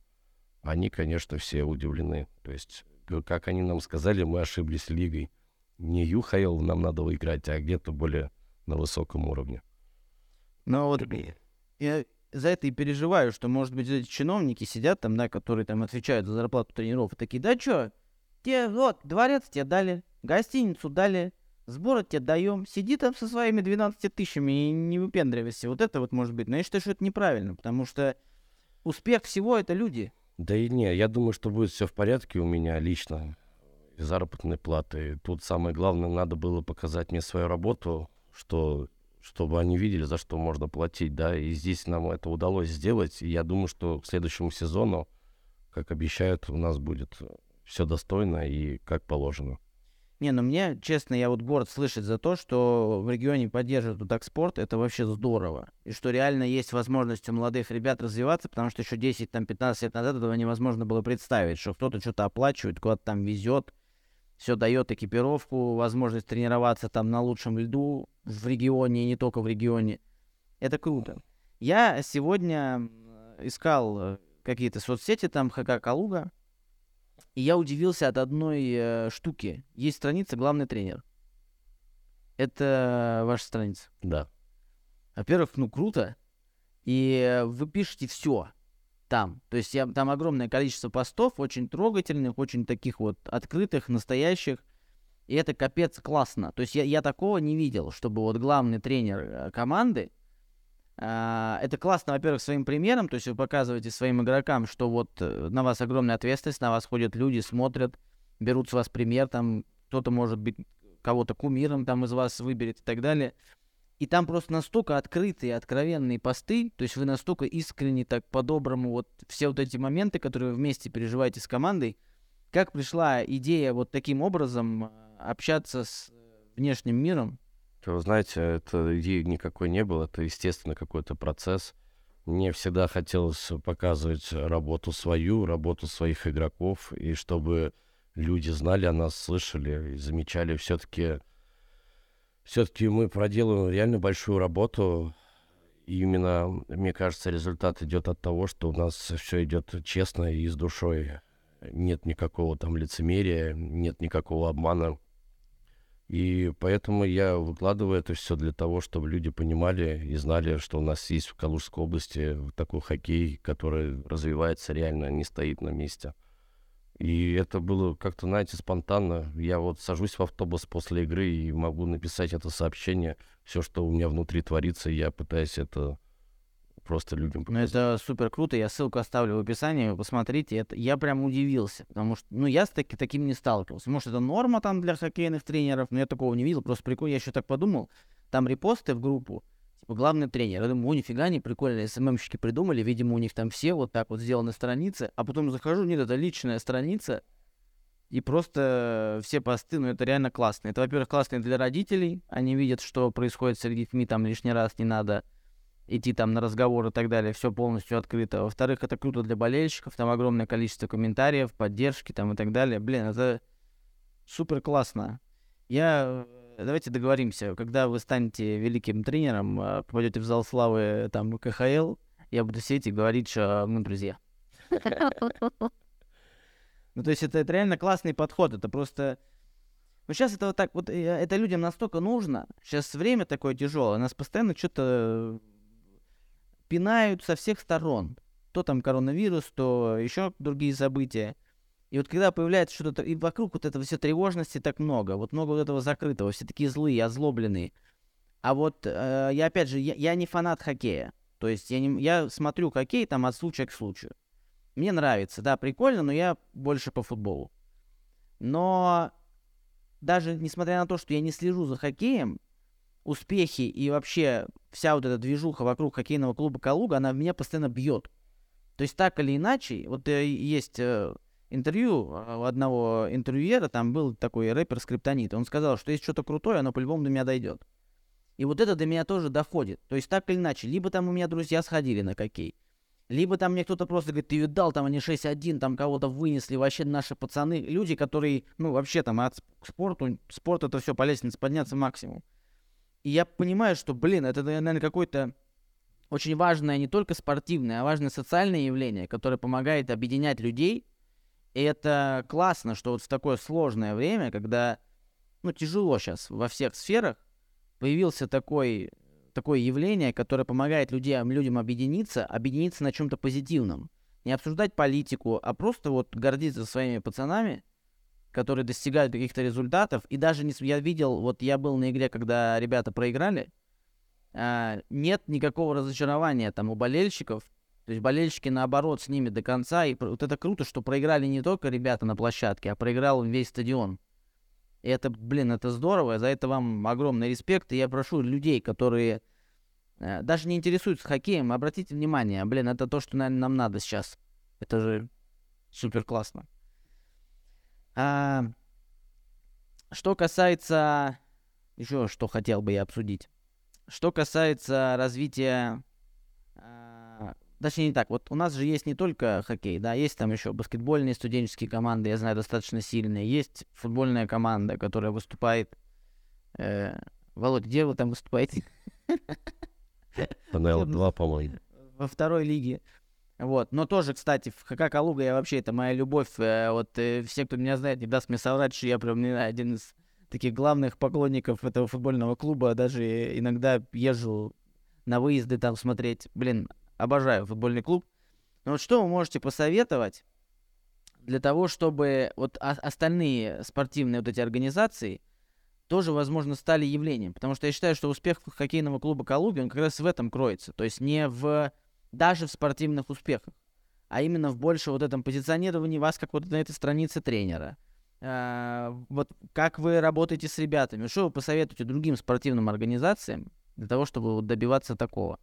[0.62, 2.28] они, конечно, все удивлены.
[2.44, 2.86] То есть,
[3.26, 5.30] как они нам сказали, мы ошиблись лигой.
[5.78, 8.32] Не ЮХЛ нам надо выиграть, а где-то более
[8.66, 9.62] на высоком уровне.
[10.66, 11.02] Ну вот
[11.80, 15.84] я за это и переживаю, что, может быть, эти чиновники сидят там, да, которые там
[15.84, 17.94] отвечают за зарплату тренеров, и такие, да что,
[18.44, 21.34] тебе вот, дворец тебе дали, гостиницу дали,
[21.68, 25.68] Сбор тебе даем, сиди там со своими 12 тысячами и не выпендривайся.
[25.68, 26.48] Вот это вот может быть.
[26.48, 28.16] Но я считаю, что это неправильно, потому что
[28.86, 30.14] успех всего это люди.
[30.38, 33.36] Да и не, я думаю, что будет все в порядке у меня лично.
[33.98, 35.20] И заработной платы.
[35.24, 38.88] Тут самое главное, надо было показать мне свою работу, что
[39.20, 43.28] чтобы они видели, за что можно платить, да, и здесь нам это удалось сделать, и
[43.28, 45.06] я думаю, что к следующему сезону,
[45.70, 47.20] как обещают, у нас будет
[47.66, 49.60] все достойно и как положено.
[50.20, 54.10] Не, ну мне, честно, я вот город слышать за то, что в регионе поддерживают вот
[54.10, 55.70] так спорт, это вообще здорово.
[55.84, 60.16] И что реально есть возможность у молодых ребят развиваться, потому что еще 10-15 лет назад
[60.16, 63.74] этого невозможно было представить, что кто-то что-то оплачивает, куда-то там везет,
[64.38, 69.48] все дает экипировку, возможность тренироваться там на лучшем льду в регионе и не только в
[69.48, 70.00] регионе.
[70.60, 71.22] Это круто.
[71.60, 72.90] Я сегодня
[73.40, 76.32] искал э, какие-то соцсети, там ХК Калуга,
[77.38, 79.64] и я удивился от одной э, штуки.
[79.76, 81.04] Есть страница «Главный тренер».
[82.36, 83.90] Это ваша страница?
[84.02, 84.28] Да.
[85.16, 86.16] Во-первых, ну круто.
[86.84, 88.50] И вы пишете все
[89.08, 89.40] там.
[89.50, 94.66] То есть я, там огромное количество постов, очень трогательных, очень таких вот открытых, настоящих.
[95.28, 96.52] И это капец классно.
[96.54, 100.10] То есть я, я такого не видел, чтобы вот главный тренер э, команды
[100.98, 105.62] это классно, во-первых, своим примером, то есть вы показываете своим игрокам, что вот э, на
[105.62, 108.00] вас огромная ответственность, на вас ходят люди, смотрят,
[108.40, 110.58] берут с вас пример, там кто-то, может быть,
[111.04, 113.34] кого-то кумиром там из вас выберет и так далее.
[114.00, 119.08] И там просто настолько открытые, откровенные посты, то есть вы настолько искренне, так по-доброму, вот
[119.28, 121.98] все вот эти моменты, которые вы вместе переживаете с командой,
[122.52, 126.14] как пришла идея вот таким образом э, общаться с э,
[126.56, 127.40] внешним миром,
[127.94, 131.74] вы знаете, это идеи никакой не было, это, естественно, какой-то процесс.
[132.26, 137.74] Мне всегда хотелось показывать работу свою, работу своих игроков, и чтобы
[138.16, 140.58] люди знали о нас, слышали и замечали.
[140.58, 141.20] Все-таки
[142.48, 145.14] все-таки мы проделываем реально большую работу.
[145.86, 150.48] И именно, мне кажется, результат идет от того, что у нас все идет честно и
[150.48, 151.20] с душой.
[151.62, 154.98] Нет никакого там лицемерия, нет никакого обмана.
[156.08, 160.82] И поэтому я выкладываю это все для того, чтобы люди понимали и знали, что у
[160.82, 166.14] нас есть в Калужской области такой хоккей, который развивается реально, не стоит на месте.
[166.98, 169.32] И это было как-то, знаете, спонтанно.
[169.36, 173.18] Я вот сажусь в автобус после игры и могу написать это сообщение.
[173.44, 176.00] Все, что у меня внутри творится, я пытаюсь это
[176.88, 178.58] просто людям Ну, это супер круто.
[178.58, 179.96] Я ссылку оставлю в описании.
[179.96, 180.58] Посмотрите.
[180.58, 180.76] Это...
[180.76, 181.86] Я прям удивился.
[181.86, 183.90] Потому что, ну, я с таки, таким не сталкивался.
[183.90, 186.62] Может, это норма там для хоккейных тренеров, но я такого не видел.
[186.62, 187.12] Просто прикольно.
[187.12, 187.90] Я еще так подумал.
[188.32, 189.44] Там репосты в группу.
[189.82, 190.64] Типа, главный тренер.
[190.64, 191.88] Я думаю, о, нифига не прикольно.
[191.88, 192.82] СММщики придумали.
[192.82, 195.12] Видимо, у них там все вот так вот сделаны страницы.
[195.16, 197.22] А потом захожу, нет, это личная страница.
[198.10, 200.70] И просто все посты, ну, это реально классно.
[200.70, 202.22] Это, во-первых, классно для родителей.
[202.30, 205.24] Они видят, что происходит с детьми, там лишний раз не надо
[205.88, 208.44] идти там на разговор и так далее, все полностью открыто.
[208.44, 212.80] Во-вторых, это круто для болельщиков, там огромное количество комментариев, поддержки там и так далее.
[212.80, 213.42] Блин, это
[214.26, 215.20] супер классно.
[215.70, 216.26] Я
[216.58, 221.96] э, давайте договоримся, когда вы станете великим тренером, э, попадете в зал славы там КХЛ,
[222.32, 224.18] я буду сидеть и говорить, что мы друзья.
[226.96, 229.20] Ну, то есть это, это реально классный подход, это просто...
[230.08, 234.00] Ну, сейчас это вот так, вот э, это людям настолько нужно, сейчас время такое тяжелое,
[234.00, 235.40] нас постоянно что-то
[236.68, 238.18] пинают со всех сторон.
[238.52, 241.36] То там коронавирус, то еще другие события.
[241.90, 245.50] И вот когда появляется что-то, и вокруг вот этого все тревожности так много, вот много
[245.52, 247.72] вот этого закрытого, все такие злые, озлобленные.
[248.42, 251.14] А вот э, я опять же, я, я не фанат хоккея.
[251.40, 254.12] То есть я, не, я смотрю хоккей там от случая к случаю.
[254.76, 257.52] Мне нравится, да, прикольно, но я больше по футболу.
[258.40, 259.12] Но
[260.02, 262.40] даже несмотря на то, что я не слежу за хоккеем,
[263.08, 268.12] успехи и вообще вся вот эта движуха вокруг хоккейного клуба Калуга, она меня постоянно бьет.
[268.76, 271.16] То есть так или иначе, вот э, есть э,
[271.50, 276.60] интервью у одного интервьюера, там был такой рэпер Скриптонит, он сказал, что есть что-то крутое,
[276.60, 277.66] оно по-любому до меня дойдет.
[278.36, 279.80] И вот это до меня тоже доходит.
[279.88, 282.56] То есть так или иначе, либо там у меня друзья сходили на хоккей,
[283.08, 286.84] либо там мне кто-то просто говорит, ты видал, там они 6-1, там кого-то вынесли, вообще
[286.84, 291.78] наши пацаны, люди, которые, ну, вообще там от спорту, спорт это все по лестнице подняться
[291.78, 292.22] максимум.
[293.08, 295.34] И я понимаю, что, блин, это, наверное, какое-то
[296.10, 300.86] очень важное не только спортивное, а важное социальное явление, которое помогает объединять людей.
[301.54, 304.80] И это классно, что вот в такое сложное время, когда,
[305.42, 307.16] ну, тяжело сейчас во всех сферах,
[307.80, 308.90] появился такой,
[309.32, 313.90] такое явление, которое помогает людям, людям объединиться, объединиться на чем-то позитивном.
[314.26, 317.64] Не обсуждать политику, а просто вот гордиться своими пацанами–
[318.38, 320.06] которые достигают каких-то результатов.
[320.10, 323.52] И даже не, я видел, вот я был на игре, когда ребята проиграли,
[324.32, 327.42] а, нет никакого разочарования там у болельщиков.
[327.86, 329.88] То есть болельщики, наоборот, с ними до конца.
[329.88, 333.98] И вот это круто, что проиграли не только ребята на площадке, а проиграл весь стадион.
[334.84, 336.20] И это, блин, это здорово.
[336.20, 337.74] За это вам огромный респект.
[337.74, 339.24] И я прошу людей, которые
[339.98, 344.20] э, даже не интересуются хоккеем, обратите внимание, блин, это то, что, наверное, нам надо сейчас.
[344.60, 345.10] Это же
[345.72, 346.46] супер классно.
[347.98, 348.44] А,
[349.92, 351.18] что касается...
[351.78, 353.28] Еще что хотел бы я обсудить.
[353.88, 355.84] Что касается развития...
[356.56, 358.12] А, точнее, не так.
[358.12, 362.10] Вот у нас же есть не только хоккей, да, есть там еще баскетбольные студенческие команды,
[362.10, 363.28] я знаю, достаточно сильные.
[363.28, 365.76] Есть футбольная команда, которая выступает...
[366.60, 367.00] Э,
[367.34, 368.64] Володь, где вы там выступаете?
[370.54, 371.58] НЛ-2, по-моему.
[371.98, 372.82] Во второй лиге.
[373.40, 377.22] Вот, но тоже, кстати, в ХК Калуга я вообще, это моя любовь, э, вот э,
[377.24, 379.94] все, кто меня знает, не даст мне соврать, что я прям не один из
[380.30, 384.56] таких главных поклонников этого футбольного клуба, даже иногда езжу
[385.06, 388.06] на выезды там смотреть, блин, обожаю футбольный клуб.
[388.66, 390.26] Но вот что вы можете посоветовать
[391.22, 395.22] для того, чтобы вот остальные спортивные вот эти организации
[395.88, 397.34] тоже, возможно, стали явлением?
[397.34, 400.74] Потому что я считаю, что успех хоккейного клуба Калуги, он как раз в этом кроется.
[400.74, 401.72] То есть не в
[402.12, 403.54] даже в спортивных успехах,
[404.10, 407.78] а именно в больше вот этом позиционировании вас как вот на этой странице тренера.
[408.20, 414.06] А, вот как вы работаете с ребятами, что вы посоветуете другим спортивным организациям для того,
[414.06, 415.40] чтобы вот добиваться такого?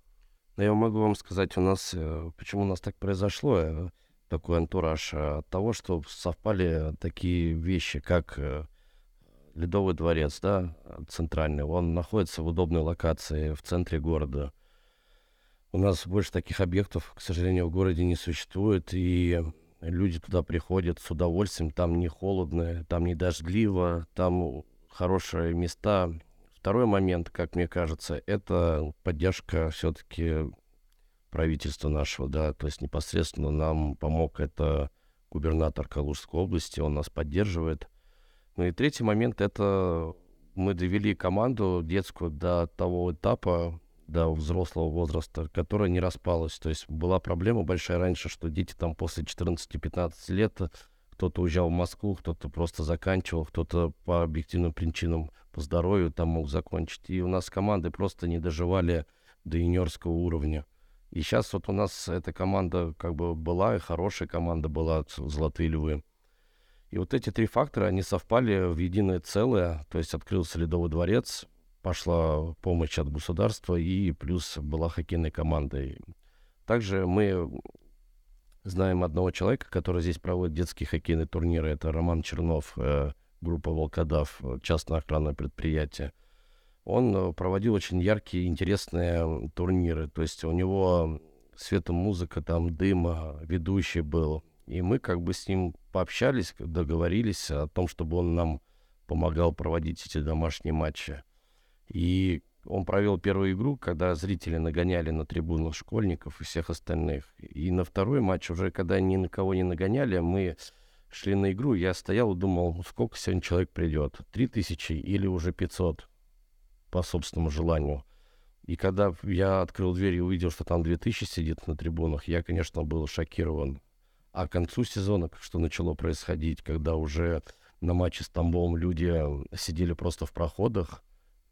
[0.56, 3.88] Я могу вам сказать, у нас, э, почему у нас так произошло, э,
[4.28, 8.38] такой антураж, э, от того, что совпали такие вещи, как
[9.54, 10.76] Ледовый дворец, да,
[11.08, 14.52] центральный, он находится в удобной локации в центре города–
[15.74, 19.42] у нас больше таких объектов, к сожалению, в городе не существует, и
[19.80, 26.12] люди туда приходят с удовольствием, там не холодно, там не дождливо, там хорошие места.
[26.54, 30.44] Второй момент, как мне кажется, это поддержка все-таки
[31.30, 34.90] правительства нашего, да, то есть непосредственно нам помог это
[35.28, 37.88] губернатор Калужской области, он нас поддерживает.
[38.56, 40.14] Ну и третий момент, это
[40.54, 46.58] мы довели команду детскую до того этапа, до взрослого возраста, которая не распалась.
[46.58, 50.60] То есть была проблема большая раньше, что дети там после 14-15 лет
[51.10, 56.48] кто-то уезжал в Москву, кто-то просто заканчивал, кто-то по объективным причинам по здоровью там мог
[56.48, 57.08] закончить.
[57.08, 59.06] И у нас команды просто не доживали
[59.44, 60.66] до юниорского уровня.
[61.10, 65.68] И сейчас вот у нас эта команда как бы была, и хорошая команда была, «Золотые
[65.68, 66.02] львы».
[66.90, 71.46] И вот эти три фактора, они совпали в единое целое, то есть открылся Ледовый дворец,
[71.84, 75.84] пошла помощь от государства, и плюс была хоккейная команда.
[76.64, 77.60] Также мы
[78.62, 81.68] знаем одного человека, который здесь проводит детские хоккейные турниры.
[81.68, 83.12] Это Роман Чернов, э,
[83.42, 86.14] группа «Волкодав», частное охранное предприятие.
[86.84, 90.08] Он э, проводил очень яркие, интересные турниры.
[90.08, 91.20] То есть у него
[91.54, 93.06] светом музыка, там дым,
[93.42, 94.42] ведущий был.
[94.66, 98.62] И мы как бы с ним пообщались, договорились о том, чтобы он нам
[99.06, 101.22] помогал проводить эти домашние матчи.
[101.88, 107.34] И он провел первую игру, когда зрители нагоняли на трибуну школьников и всех остальных.
[107.38, 110.56] И на второй матч, уже когда ни на кого не нагоняли, мы
[111.10, 115.52] шли на игру, я стоял и думал, сколько сегодня человек придет, три тысячи или уже
[115.52, 116.08] пятьсот
[116.90, 118.04] по собственному желанию.
[118.66, 122.42] И когда я открыл дверь и увидел, что там две тысячи сидит на трибунах, я,
[122.42, 123.80] конечно, был шокирован.
[124.32, 127.42] А к концу сезона, что начало происходить, когда уже
[127.80, 129.22] на матче с Тамбовом люди
[129.54, 131.04] сидели просто в проходах,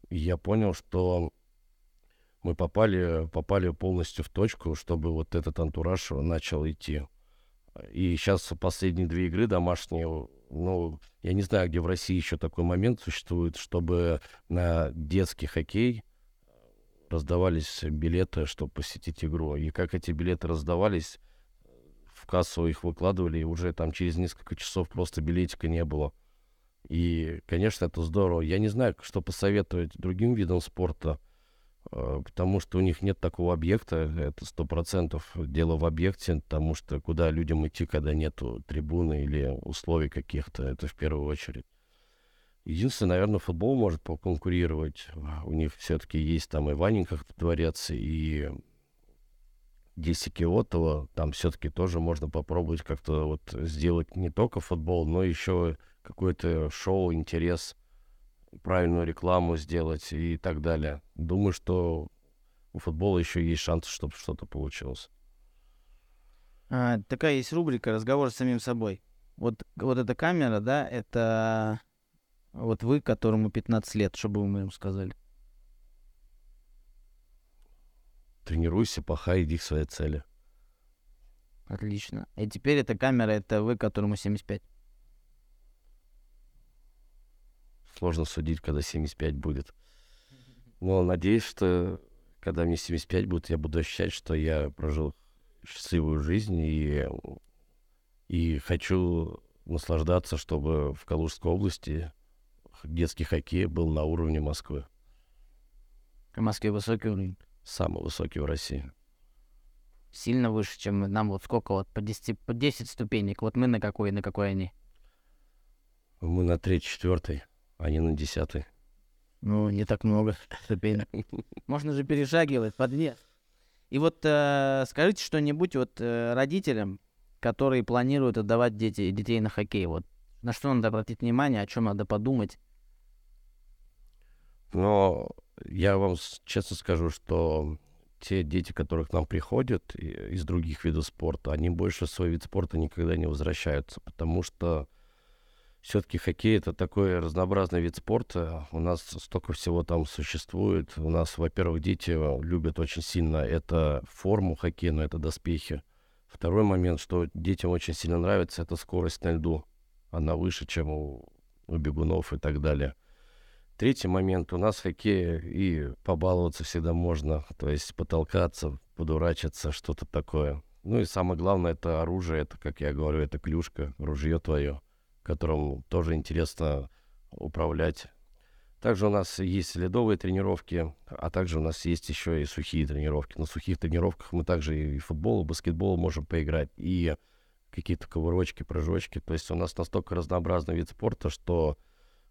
[0.09, 1.31] я понял, что
[2.43, 7.03] мы попали, попали полностью в точку, чтобы вот этот антураж начал идти.
[7.91, 10.07] И сейчас последние две игры домашние,
[10.49, 16.03] ну, я не знаю, где в России еще такой момент существует, чтобы на детский хоккей
[17.09, 19.55] раздавались билеты, чтобы посетить игру.
[19.55, 21.19] И как эти билеты раздавались,
[22.13, 26.13] в кассу их выкладывали, и уже там через несколько часов просто билетика не было.
[26.87, 28.41] И, конечно, это здорово.
[28.41, 31.19] Я не знаю, что посоветовать другим видам спорта,
[31.91, 34.13] э, потому что у них нет такого объекта.
[34.17, 39.57] Это сто процентов дело в объекте, потому что куда людям идти, когда нету трибуны или
[39.61, 41.65] условий каких-то, это в первую очередь.
[42.65, 45.09] Единственное, наверное, футбол может поконкурировать.
[45.43, 48.49] У них все-таки есть там и Ваненьках дворец, и
[49.97, 51.07] Диси Киотова.
[51.13, 57.13] Там все-таки тоже можно попробовать как-то вот сделать не только футбол, но еще какое-то шоу,
[57.13, 57.75] интерес,
[58.61, 61.01] правильную рекламу сделать и так далее.
[61.15, 62.07] Думаю, что
[62.73, 65.09] у футбола еще есть шанс, чтобы что-то получилось.
[66.69, 69.01] А, такая есть рубрика «Разговор с самим собой».
[69.37, 71.81] Вот, вот эта камера, да, это
[72.51, 75.15] вот вы, которому 15 лет, что бы вы ему сказали?
[78.45, 80.23] Тренируйся, пахай, иди к своей цели.
[81.65, 82.27] Отлично.
[82.35, 84.61] И теперь эта камера, это вы, которому 75.
[87.97, 89.73] Сложно судить, когда 75 будет.
[90.79, 92.01] Но надеюсь, что
[92.39, 95.15] когда мне 75 будет, я буду ощущать, что я прожил
[95.65, 97.07] счастливую жизнь и,
[98.27, 102.11] и хочу наслаждаться, чтобы в Калужской области
[102.83, 104.85] детский хоккей был на уровне Москвы.
[106.35, 107.37] В Москве высокий уровень?
[107.63, 108.91] Самый высокий в России.
[110.11, 113.41] Сильно выше, чем нам вот сколько вот по 10, по 10 ступенек.
[113.41, 114.73] Вот мы на какой, на какой они?
[116.19, 117.43] Мы на третьей, четвертой
[117.77, 118.65] а не на десятый.
[119.41, 121.07] Ну, не так много ступенек.
[121.67, 123.17] Можно же перешагивать под вес.
[123.89, 126.99] И вот э, скажите что-нибудь вот э, родителям,
[127.39, 129.85] которые планируют отдавать дети, детей на хоккей.
[129.85, 130.05] Вот
[130.41, 132.57] на что надо обратить внимание, о чем надо подумать?
[134.73, 135.29] Но
[135.65, 136.15] я вам
[136.45, 137.77] честно скажу, что
[138.19, 142.43] те дети, которые к нам приходят из других видов спорта, они больше в свой вид
[142.43, 144.87] спорта никогда не возвращаются, потому что
[145.83, 148.67] все-таки хоккей это такой разнообразный вид спорта.
[148.71, 150.93] У нас столько всего там существует.
[150.97, 152.11] У нас, во-первых, дети
[152.41, 155.83] любят очень сильно это форму хоккейную, это доспехи.
[156.27, 159.65] Второй момент, что детям очень сильно нравится, это скорость на льду.
[160.09, 161.27] Она выше, чем у,
[161.67, 162.95] у бегунов и так далее.
[163.77, 164.53] Третий момент.
[164.53, 167.43] У нас хоккей и побаловаться всегда можно.
[167.57, 170.63] То есть потолкаться, подурачиться, что-то такое.
[170.83, 172.43] Ну и самое главное, это оружие.
[172.43, 174.79] Это, как я говорю, это клюшка, ружье твое
[175.23, 176.89] которым тоже интересно
[177.31, 178.07] управлять.
[178.81, 183.37] Также у нас есть ледовые тренировки, а также у нас есть еще и сухие тренировки.
[183.37, 187.15] На сухих тренировках мы также и футбол, и баскетбол можем поиграть, и
[187.71, 189.21] какие-то ковырочки, прыжочки.
[189.21, 191.77] То есть у нас настолько разнообразный вид спорта, что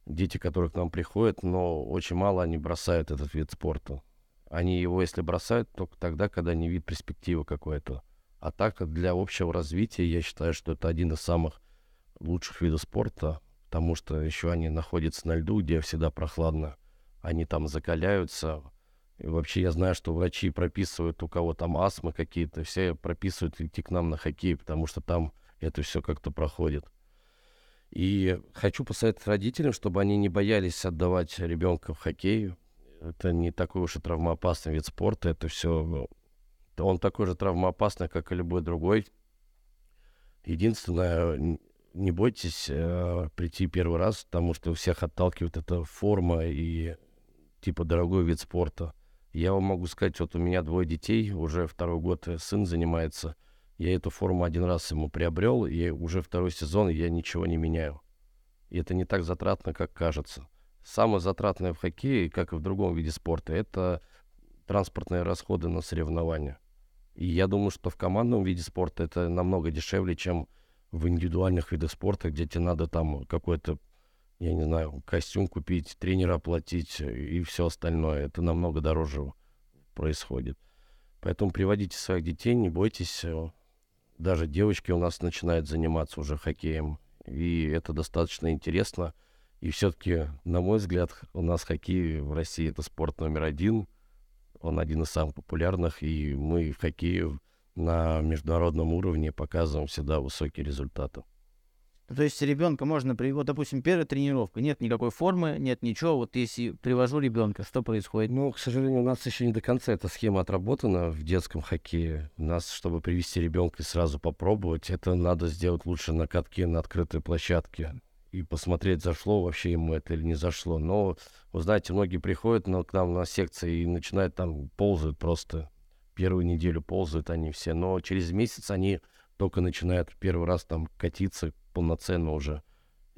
[0.04, 4.02] дети, которые к нам приходят, но очень мало они бросают этот вид спорта.
[4.50, 8.02] Они его, если бросают, только тогда, когда не вид перспективы какой-то.
[8.40, 11.61] А так, для общего развития, я считаю, что это один из самых
[12.22, 16.76] лучших видов спорта, потому что еще они находятся на льду, где всегда прохладно.
[17.20, 18.62] Они там закаляются.
[19.18, 23.82] И вообще я знаю, что врачи прописывают, у кого там астмы какие-то, все прописывают идти
[23.82, 26.84] к нам на хоккей, потому что там это все как-то проходит.
[27.90, 32.54] И хочу посоветовать родителям, чтобы они не боялись отдавать ребенка в хоккей.
[33.00, 35.28] Это не такой уж и травмоопасный вид спорта.
[35.28, 36.08] Это все...
[36.78, 39.06] Он такой же травмоопасный, как и любой другой.
[40.44, 41.58] Единственное,
[41.94, 46.96] не бойтесь э, прийти первый раз, потому что у всех отталкивает эта форма и
[47.60, 48.94] типа дорогой вид спорта.
[49.32, 53.36] Я вам могу сказать, вот у меня двое детей, уже второй год сын занимается.
[53.78, 58.00] Я эту форму один раз ему приобрел, и уже второй сезон я ничего не меняю.
[58.68, 60.48] И это не так затратно, как кажется.
[60.84, 64.02] Самое затратное в хоккее, как и в другом виде спорта, это
[64.66, 66.58] транспортные расходы на соревнования.
[67.14, 70.48] И я думаю, что в командном виде спорта это намного дешевле, чем
[70.92, 73.78] в индивидуальных видах спорта, где тебе надо там какой-то,
[74.38, 78.26] я не знаю, костюм купить, тренера оплатить и все остальное.
[78.26, 79.32] Это намного дороже
[79.94, 80.58] происходит.
[81.20, 83.24] Поэтому приводите своих детей, не бойтесь.
[84.18, 86.98] Даже девочки у нас начинают заниматься уже хоккеем.
[87.26, 89.14] И это достаточно интересно.
[89.60, 93.86] И все-таки, на мой взгляд, у нас хоккей в России это спорт номер один.
[94.60, 96.02] Он один из самых популярных.
[96.02, 97.38] И мы в хоккее
[97.74, 101.22] на международном уровне показываем всегда высокие результаты.
[102.14, 106.16] То есть ребенка можно привести, вот, допустим, первая тренировка, нет никакой формы, нет ничего.
[106.16, 108.30] Вот если привожу ребенка, что происходит?
[108.30, 112.30] Ну, к сожалению, у нас еще не до конца эта схема отработана в детском хоккее.
[112.36, 116.80] У нас, чтобы привести ребенка и сразу попробовать, это надо сделать лучше на катке на
[116.80, 117.94] открытой площадке
[118.32, 120.78] и посмотреть, зашло вообще ему это или не зашло.
[120.78, 121.16] Но,
[121.52, 125.70] вы знаете, многие приходят к нам на секции и начинают там ползают просто
[126.14, 129.00] первую неделю ползают они все, но через месяц они
[129.36, 132.62] только начинают первый раз там катиться полноценно уже.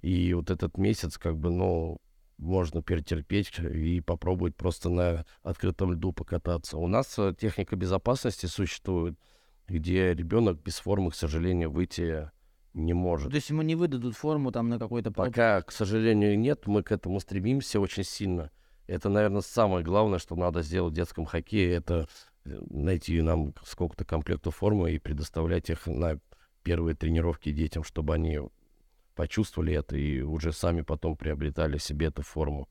[0.00, 1.98] И вот этот месяц, как бы, ну,
[2.38, 6.78] можно перетерпеть и попробовать просто на открытом льду покататься.
[6.78, 9.18] У нас э, техника безопасности существует,
[9.68, 12.30] где ребенок без формы, к сожалению, выйти
[12.74, 13.30] не может.
[13.30, 15.10] То есть ему не выдадут форму там на какой-то...
[15.10, 16.66] Пока, к сожалению, нет.
[16.66, 18.50] Мы к этому стремимся очень сильно.
[18.86, 21.72] Это, наверное, самое главное, что надо сделать в детском хоккее.
[21.72, 22.08] Это
[22.44, 26.18] найти нам сколько-то комплектов формы и предоставлять их на
[26.62, 28.40] первые тренировки детям, чтобы они
[29.14, 32.68] почувствовали это и уже сами потом приобретали себе эту форму.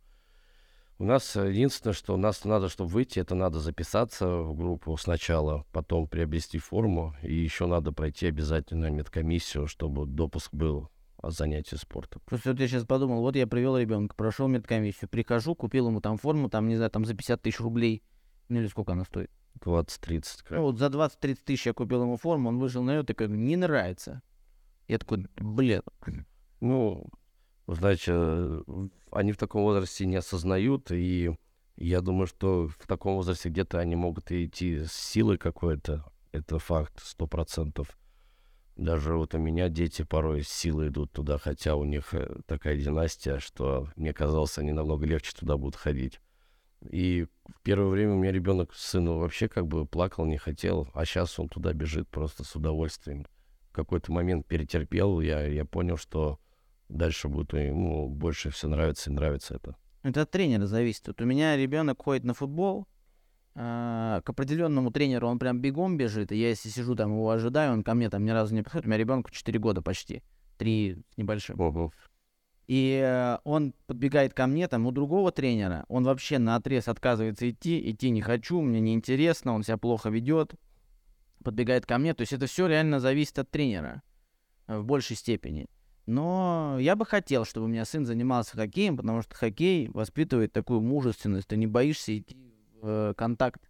[0.99, 5.65] У нас единственное, что у нас надо, чтобы выйти, это надо записаться в группу сначала,
[5.71, 12.21] потом приобрести форму, и еще надо пройти обязательно медкомиссию, чтобы допуск был о занятии спортом.
[12.25, 16.17] Просто вот я сейчас подумал, вот я привел ребенка, прошел медкомиссию, прихожу, купил ему там
[16.17, 18.03] форму, там, не знаю, там за 50 тысяч рублей,
[18.49, 19.31] ну или сколько она стоит?
[19.61, 20.43] 20-30.
[20.49, 23.55] Ну, вот за 20-30 тысяч я купил ему форму, он вышел на нее, такой, не
[23.55, 24.21] нравится.
[24.87, 25.81] Я такой, блин.
[26.59, 27.07] Ну,
[27.67, 28.63] знаете, э,
[29.11, 31.35] они в таком возрасте не осознают, и
[31.77, 36.05] я думаю, что в таком возрасте где-то они могут идти с силой какой-то.
[36.31, 37.97] Это факт, сто процентов.
[38.75, 42.75] Даже вот у меня дети порой с силой идут туда, хотя у них э, такая
[42.75, 46.19] династия, что мне казалось, они намного легче туда будут ходить.
[46.89, 51.05] И в первое время у меня ребенок, сын, вообще как бы плакал, не хотел, а
[51.05, 53.25] сейчас он туда бежит просто с удовольствием.
[53.69, 56.39] В какой-то момент перетерпел, я, я понял, что
[56.89, 59.75] дальше будет ему больше все нравится и нравится это.
[60.03, 61.07] Это от тренера зависит.
[61.07, 62.87] Вот у меня ребенок ходит на футбол,
[63.55, 67.73] а, к определенному тренеру он прям бегом бежит, и я если сижу там его ожидаю,
[67.73, 68.85] он ко мне там ни разу не подходит.
[68.85, 70.23] У меня ребенку 4 года почти,
[70.57, 71.57] 3 с небольшим.
[72.67, 77.49] И э, он подбегает ко мне, там, у другого тренера, он вообще на отрез отказывается
[77.49, 80.55] идти, идти не хочу, мне неинтересно, он себя плохо ведет,
[81.43, 82.13] подбегает ко мне.
[82.13, 84.01] То есть это все реально зависит от тренера
[84.67, 85.67] э, в большей степени.
[86.05, 90.81] Но я бы хотел, чтобы у меня сын занимался хоккеем, потому что хоккей воспитывает такую
[90.81, 92.37] мужественность, ты не боишься идти
[92.81, 93.61] в э, контакт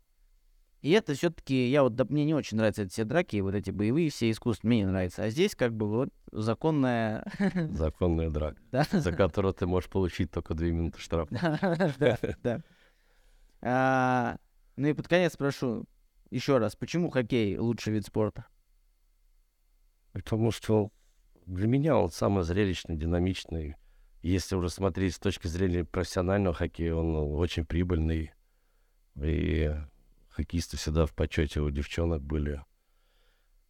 [0.83, 3.71] и это все-таки, я вот, да, мне не очень нравятся эти все драки, вот эти
[3.71, 5.23] боевые все искусства, мне не нравятся.
[5.23, 7.25] А здесь как бы вот законная...
[7.71, 8.85] Законная драка, да?
[8.91, 11.95] за которую ты можешь получить только две минуты штрафа.
[11.99, 12.61] Да, да.
[13.61, 14.37] А,
[14.75, 15.85] ну и под конец спрошу
[16.31, 18.45] еще раз, почему хоккей лучший вид спорта?
[20.11, 20.91] Потому что
[21.45, 23.77] для меня он самый зрелищный, динамичный.
[24.21, 28.33] Если уже смотреть с точки зрения профессионального хоккея, он очень прибыльный.
[29.15, 29.73] И
[30.33, 32.61] хоккеисты всегда в почете у девчонок были.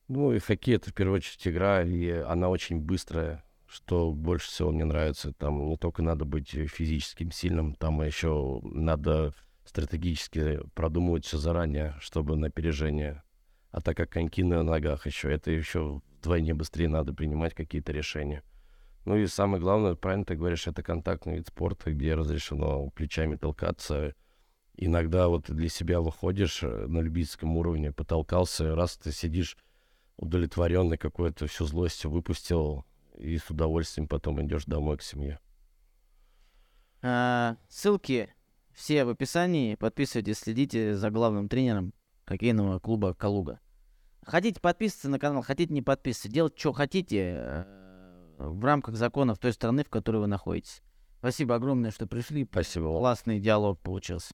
[0.07, 4.72] Ну и хоккей это в первую очередь игра, и она очень быстрая, что больше всего
[4.72, 5.34] мне нравится.
[5.34, 9.34] Там не только надо быть физическим сильным, там еще надо
[9.66, 13.24] стратегически продумывать все заранее, чтобы на опережение.
[13.72, 18.43] А так как коньки на ногах еще, это еще вдвойне быстрее надо принимать какие-то решения.
[19.05, 24.14] Ну и самое главное, правильно ты говоришь, это контактный вид спорта, где разрешено плечами толкаться,
[24.76, 29.57] иногда вот для себя выходишь э, на любительском уровне, потолкался, раз ты сидишь
[30.17, 32.86] удовлетворенный какой-то, всю злость выпустил,
[33.17, 35.39] и с удовольствием потом идешь домой к семье.
[37.01, 38.34] А, ссылки
[38.74, 39.76] все в описании.
[39.76, 41.93] Подписывайтесь, следите за главным тренером
[42.26, 43.59] хоккейного клуба «Калуга».
[44.26, 49.51] Хотите подписываться на канал, хотите не подписываться, делать что хотите э, в рамках законов той
[49.51, 50.82] страны, в которой вы находитесь.
[51.19, 52.45] Спасибо огромное, что пришли.
[52.49, 52.86] Спасибо.
[52.97, 54.34] Классный диалог получился.